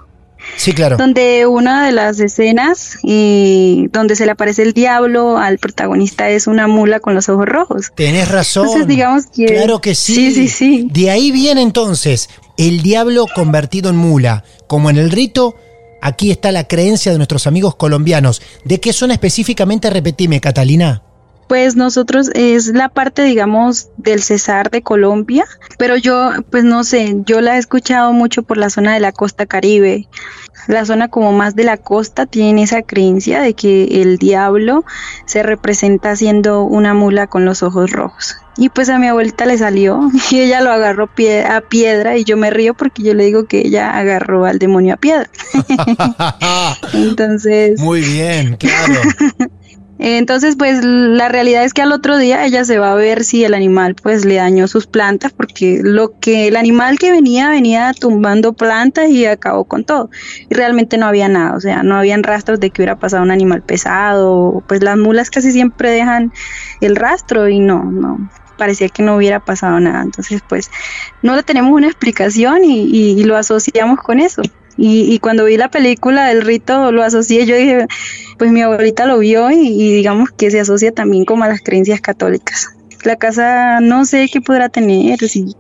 Sí, 0.57 0.73
claro. 0.73 0.97
Donde 0.97 1.47
una 1.47 1.87
de 1.87 1.93
las 1.93 2.21
escenas 2.21 2.99
y 3.03 3.89
donde 3.93 4.17
se 4.17 4.25
le 4.25 4.33
aparece 4.33 4.63
el 4.63 4.73
diablo 4.73 5.39
al 5.39 5.59
protagonista 5.59 6.31
es 6.31 6.47
una 6.47 6.67
mula 6.69 7.01
con 7.01 7.15
los 7.15 7.29
ojos 7.29 7.47
rojos. 7.47 7.93
Tenés 7.95 8.29
razón. 8.31 8.65
Entonces, 8.67 8.89
digamos 8.89 9.27
que. 9.27 9.47
Claro 9.47 9.81
que 9.81 9.95
sí. 9.95 10.15
Sí, 10.15 10.33
sí, 10.33 10.49
sí. 10.49 10.89
De 10.91 11.11
ahí 11.11 11.31
viene 11.31 11.63
entonces 11.63 12.29
el 12.57 12.83
diablo 12.83 13.27
convertido 13.35 13.91
en 13.91 13.97
mula. 13.97 14.45
Como 14.67 14.91
en 14.91 14.97
el 14.97 15.11
rito, 15.11 15.55
aquí 16.03 16.31
está 16.31 16.53
la 16.53 16.69
creencia 16.69 17.13
de 17.13 17.19
nuestros 17.19 17.47
amigos 17.47 17.75
colombianos. 17.77 18.43
¿De 18.65 18.81
qué 18.81 18.93
zona 18.93 19.15
específicamente 19.15 19.91
repetime, 19.91 20.41
Catalina? 20.41 21.04
Pues 21.49 21.77
nosotros 21.77 22.31
es 22.35 22.69
la 22.69 22.89
parte, 22.89 23.23
digamos, 23.23 23.89
del 23.97 24.23
Cesar 24.23 24.71
de 24.71 24.83
Colombia, 24.83 25.45
pero 25.79 25.97
yo, 25.97 26.31
pues 26.51 26.65
no 26.65 26.85
sé, 26.85 27.17
yo 27.27 27.41
la 27.41 27.57
he 27.57 27.59
escuchado 27.59 28.13
mucho 28.13 28.43
por 28.43 28.57
la 28.57 28.71
zona 28.71 28.95
de 28.95 29.01
la 29.01 29.13
costa 29.13 29.47
caribe. 29.47 30.09
La 30.67 30.87
zona 30.87 31.09
como 31.09 31.33
más 31.33 31.55
de 31.55 31.65
la 31.65 31.77
costa 31.77 32.27
tiene 32.27 32.63
esa 32.63 32.83
creencia 32.83 33.43
de 33.43 33.55
que 33.55 34.03
el 34.03 34.17
diablo 34.17 34.85
se 35.27 35.43
representa 35.43 36.17
siendo 36.17 36.63
una 36.65 36.95
mula 36.95 37.27
con 37.27 37.45
los 37.45 37.63
ojos 37.63 37.91
rojos. 37.91 38.37
Y 38.57 38.69
pues 38.69 38.89
a 38.89 38.99
mi 38.99 39.09
abuelita 39.09 39.47
le 39.47 39.59
salió 39.59 40.11
y 40.31 40.41
ella 40.41 40.61
lo 40.61 40.71
agarró 40.71 41.05
a 41.05 41.61
piedra 41.61 42.17
y 42.17 42.25
yo 42.25 42.37
me 42.37 42.51
río 42.51 42.75
porque 42.75 43.03
yo 43.03 43.15
le 43.15 43.25
digo 43.25 43.47
que 43.47 43.59
ella 43.67 43.99
agarró 43.99 44.47
al 44.47 44.59
demonio 44.59 44.95
a 44.95 44.97
piedra. 44.97 45.29
Entonces... 46.95 47.81
Muy 47.81 48.01
bien, 48.01 48.57
claro. 48.57 49.01
Entonces, 49.99 50.57
pues 50.57 50.85
la 50.85 51.29
realidad 51.29 51.65
es 51.65 51.73
que 51.73 51.83
al 51.83 51.93
otro 51.93 52.19
día 52.19 52.45
ella 52.45 52.65
se 52.65 52.79
va 52.79 52.93
a 52.93 52.97
ver 52.97 53.23
si 53.23 53.45
el 53.45 53.55
animal 53.55 53.95
pues 53.95 54.25
le 54.25 54.37
dañó 54.37 54.67
sus 54.67 54.87
plantas, 54.87 55.33
porque 55.33 55.81
lo 55.83 56.19
que 56.19 56.49
el 56.49 56.57
animal 56.57 56.99
que 56.99 57.13
venía 57.13 57.49
venía 57.49 57.93
tumbando 57.99 58.55
plantas 58.55 59.09
y 59.09 59.25
acabó 59.27 59.65
con 59.65 59.85
todo. 59.85 60.11
Y 60.51 60.55
realmente 60.55 60.99
no 60.99 61.07
había 61.07 61.29
nada, 61.29 61.57
o 61.57 61.61
sea, 61.61 61.83
no 61.83 61.97
habían 61.97 62.25
rastros 62.25 62.59
de 62.59 62.71
que 62.71 62.83
hubiera 62.83 62.97
pasado 62.97 63.23
un 63.23 63.31
animal 63.31 63.63
pesado, 63.63 64.65
pues 64.67 64.83
las 64.83 64.97
mulas 64.97 65.31
casi 65.31 65.53
siempre 65.53 65.91
dejan 65.91 66.33
el 66.81 66.97
rastro 66.97 67.49
y 67.49 67.61
no, 67.61 67.85
no, 67.85 68.31
parecía 68.59 68.89
que 68.89 69.03
no 69.03 69.17
hubiera 69.17 69.41
pasado 69.45 69.79
nada. 69.79 70.03
Entonces, 70.03 70.43
pues 70.49 70.71
no 71.23 71.37
le 71.37 71.45
tenemos 71.45 71.73
una 71.73 71.87
explicación 71.87 72.65
y, 72.65 72.85
y 72.91 73.25
lo 73.25 73.37
asociamos 73.37 74.01
con 74.01 74.19
eso. 74.19 74.43
Y, 74.77 75.19
cuando 75.21 75.45
vi 75.45 75.57
la 75.57 75.71
película 75.71 76.27
del 76.27 76.43
rito 76.43 76.91
lo 76.91 77.03
asocié, 77.05 77.47
yo 77.47 77.57
dije, 77.57 77.87
pues 78.39 78.51
mi 78.51 78.63
abuelita 78.63 79.07
lo 79.07 79.19
vio 79.19 79.51
y, 79.51 79.93
digamos 79.95 80.31
que 80.31 80.51
se 80.51 80.61
asocia 80.61 80.93
también 80.93 81.25
como 81.25 81.45
a 81.45 81.49
las 81.49 81.61
creencias 81.63 82.01
católicas. 82.01 82.71
La 83.05 83.17
casa 83.17 83.81
no 83.81 84.05
sé 84.05 84.29
qué 84.33 84.41
podrá 84.41 84.71
tener, 84.71 85.19
si, 85.29 85.55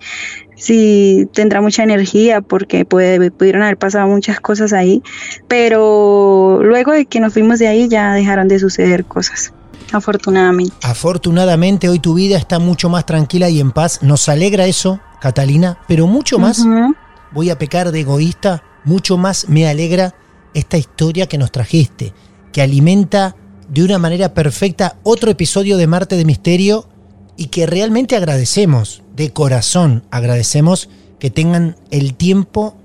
si 0.57 1.29
tendrá 1.33 1.61
mucha 1.61 1.83
energía, 1.83 2.40
porque 2.40 2.85
puede, 2.85 3.31
pudieron 3.31 3.62
haber 3.62 3.77
pasado 3.77 4.09
muchas 4.09 4.40
cosas 4.40 4.72
ahí, 4.72 5.03
pero 5.46 6.61
luego 6.62 6.92
de 6.92 7.07
que 7.07 7.20
nos 7.20 7.35
fuimos 7.35 7.59
de 7.59 7.68
ahí 7.68 7.88
ya 7.88 8.14
dejaron 8.14 8.48
de 8.48 8.59
suceder 8.59 9.05
cosas. 9.05 9.53
Afortunadamente. 9.92 10.74
Afortunadamente 10.83 11.88
hoy 11.88 12.00
tu 12.00 12.14
vida 12.14 12.37
está 12.37 12.59
mucho 12.59 12.88
más 12.88 13.07
tranquila 13.07 13.48
y 13.48 13.61
en 13.61 13.70
paz. 13.70 14.03
Nos 14.03 14.29
alegra 14.29 14.66
eso, 14.66 15.00
Catalina, 15.20 15.79
pero 15.87 16.07
mucho 16.07 16.38
más, 16.38 16.66
voy 17.31 17.50
a 17.50 17.59
pecar 17.59 17.92
de 17.92 18.00
egoísta, 18.00 18.62
mucho 18.85 19.16
más 19.16 19.49
me 19.49 19.66
alegra 19.68 20.14
esta 20.55 20.79
historia 20.79 21.27
que 21.27 21.38
nos 21.38 21.53
trajiste, 21.53 22.12
que 22.53 22.62
alimenta 22.62 23.37
de 23.68 23.83
una 23.83 23.99
manera 23.99 24.35
perfecta 24.35 24.99
otro 25.03 25.31
episodio 25.31 25.77
de 25.77 25.87
Marte 25.87 26.16
de 26.16 26.25
Misterio 26.25 26.88
y 27.37 27.47
que 27.47 27.66
realmente 27.66 28.16
agradecemos, 28.16 29.03
de 29.16 29.33
corazón 29.33 30.05
agradecemos 30.11 30.88
que 31.18 31.31
tengan 31.31 31.77
el 31.90 32.14
tiempo 32.14 32.77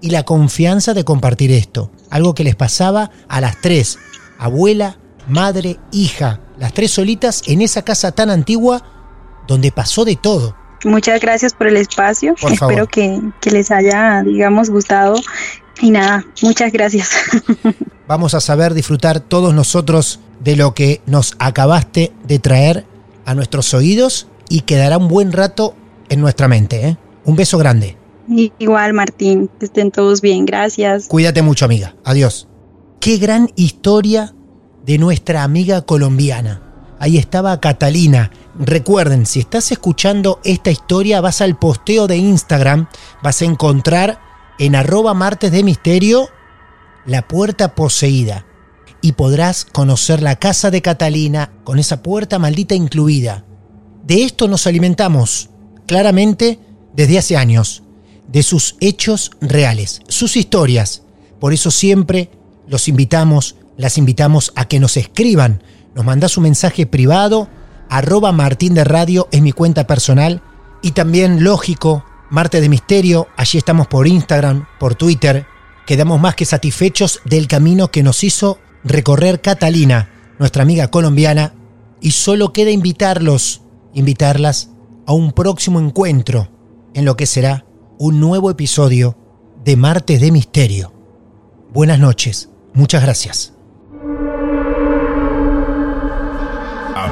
y 0.00 0.10
la 0.10 0.24
confianza 0.24 0.94
de 0.94 1.04
compartir 1.04 1.50
esto. 1.50 1.90
Algo 2.10 2.34
que 2.34 2.44
les 2.44 2.54
pasaba 2.54 3.10
a 3.28 3.40
las 3.40 3.60
tres, 3.60 3.98
abuela, 4.38 4.98
madre, 5.26 5.78
hija, 5.90 6.40
las 6.58 6.72
tres 6.72 6.92
solitas 6.92 7.42
en 7.46 7.62
esa 7.62 7.82
casa 7.82 8.12
tan 8.12 8.30
antigua 8.30 8.82
donde 9.48 9.72
pasó 9.72 10.04
de 10.04 10.16
todo. 10.16 10.56
Muchas 10.84 11.20
gracias 11.20 11.54
por 11.54 11.66
el 11.66 11.76
espacio. 11.76 12.34
Espero 12.50 12.86
que, 12.86 13.20
que 13.40 13.50
les 13.50 13.70
haya, 13.70 14.22
digamos, 14.22 14.70
gustado. 14.70 15.16
Y 15.80 15.90
nada, 15.90 16.24
muchas 16.42 16.72
gracias. 16.72 17.10
Vamos 18.08 18.34
a 18.34 18.40
saber 18.40 18.72
disfrutar 18.74 19.20
todos 19.20 19.52
nosotros 19.52 20.20
de 20.40 20.56
lo 20.56 20.74
que 20.74 21.00
nos 21.06 21.34
acabaste 21.38 22.12
de 22.24 22.38
traer 22.38 22.86
a 23.24 23.34
nuestros 23.34 23.74
oídos 23.74 24.28
y 24.48 24.60
quedará 24.60 24.98
un 24.98 25.08
buen 25.08 25.32
rato 25.32 25.74
en 26.08 26.20
nuestra 26.20 26.48
mente. 26.48 26.86
¿eh? 26.86 26.96
Un 27.24 27.36
beso 27.36 27.58
grande. 27.58 27.96
Igual, 28.58 28.92
Martín, 28.92 29.48
que 29.58 29.66
estén 29.66 29.90
todos 29.90 30.20
bien, 30.20 30.46
gracias. 30.46 31.06
Cuídate 31.06 31.42
mucho, 31.42 31.64
amiga. 31.64 31.94
Adiós. 32.04 32.48
Qué 33.00 33.18
gran 33.18 33.50
historia 33.56 34.34
de 34.84 34.98
nuestra 34.98 35.42
amiga 35.42 35.82
colombiana. 35.82 36.65
Ahí 36.98 37.18
estaba 37.18 37.60
Catalina. 37.60 38.30
Recuerden, 38.58 39.26
si 39.26 39.40
estás 39.40 39.70
escuchando 39.70 40.40
esta 40.44 40.70
historia, 40.70 41.20
vas 41.20 41.40
al 41.40 41.58
posteo 41.58 42.06
de 42.06 42.16
Instagram, 42.16 42.88
vas 43.22 43.42
a 43.42 43.44
encontrar 43.44 44.20
en 44.58 44.74
arroba 44.74 45.12
martes 45.14 45.52
de 45.52 45.62
misterio 45.62 46.28
la 47.04 47.28
puerta 47.28 47.74
poseída. 47.74 48.44
y 49.02 49.12
podrás 49.12 49.66
conocer 49.66 50.20
la 50.20 50.36
casa 50.36 50.70
de 50.72 50.82
Catalina 50.82 51.52
con 51.62 51.78
esa 51.78 52.02
puerta 52.02 52.40
maldita 52.40 52.74
incluida. 52.74 53.44
De 54.04 54.24
esto 54.24 54.48
nos 54.48 54.66
alimentamos, 54.66 55.50
claramente, 55.86 56.58
desde 56.92 57.18
hace 57.18 57.36
años, 57.36 57.84
de 58.26 58.42
sus 58.42 58.74
hechos 58.80 59.30
reales, 59.40 60.00
sus 60.08 60.36
historias. 60.36 61.02
Por 61.38 61.52
eso 61.52 61.70
siempre 61.70 62.30
los 62.66 62.88
invitamos, 62.88 63.54
las 63.76 63.98
invitamos 63.98 64.52
a 64.56 64.66
que 64.66 64.80
nos 64.80 64.96
escriban. 64.96 65.62
Nos 65.96 66.04
mandás 66.04 66.36
un 66.36 66.42
mensaje 66.42 66.84
privado, 66.84 67.48
arroba 67.88 68.30
Martín 68.30 68.74
de 68.74 68.84
Radio 68.84 69.28
es 69.32 69.40
mi 69.40 69.52
cuenta 69.52 69.86
personal. 69.86 70.42
Y 70.82 70.90
también, 70.90 71.42
lógico, 71.42 72.04
Marte 72.28 72.60
de 72.60 72.68
Misterio, 72.68 73.28
allí 73.34 73.56
estamos 73.56 73.86
por 73.86 74.06
Instagram, 74.06 74.66
por 74.78 74.94
Twitter. 74.94 75.46
Quedamos 75.86 76.20
más 76.20 76.34
que 76.34 76.44
satisfechos 76.44 77.22
del 77.24 77.48
camino 77.48 77.90
que 77.90 78.02
nos 78.02 78.24
hizo 78.24 78.58
recorrer 78.84 79.40
Catalina, 79.40 80.10
nuestra 80.38 80.64
amiga 80.64 80.88
colombiana, 80.88 81.54
y 82.02 82.10
solo 82.10 82.52
queda 82.52 82.70
invitarlos, 82.70 83.62
invitarlas 83.94 84.68
a 85.06 85.14
un 85.14 85.32
próximo 85.32 85.80
encuentro 85.80 86.50
en 86.92 87.06
lo 87.06 87.16
que 87.16 87.24
será 87.24 87.64
un 87.98 88.20
nuevo 88.20 88.50
episodio 88.50 89.16
de 89.64 89.76
Martes 89.76 90.20
de 90.20 90.30
Misterio. 90.30 90.92
Buenas 91.72 91.98
noches, 91.98 92.50
muchas 92.74 93.02
gracias. 93.02 93.55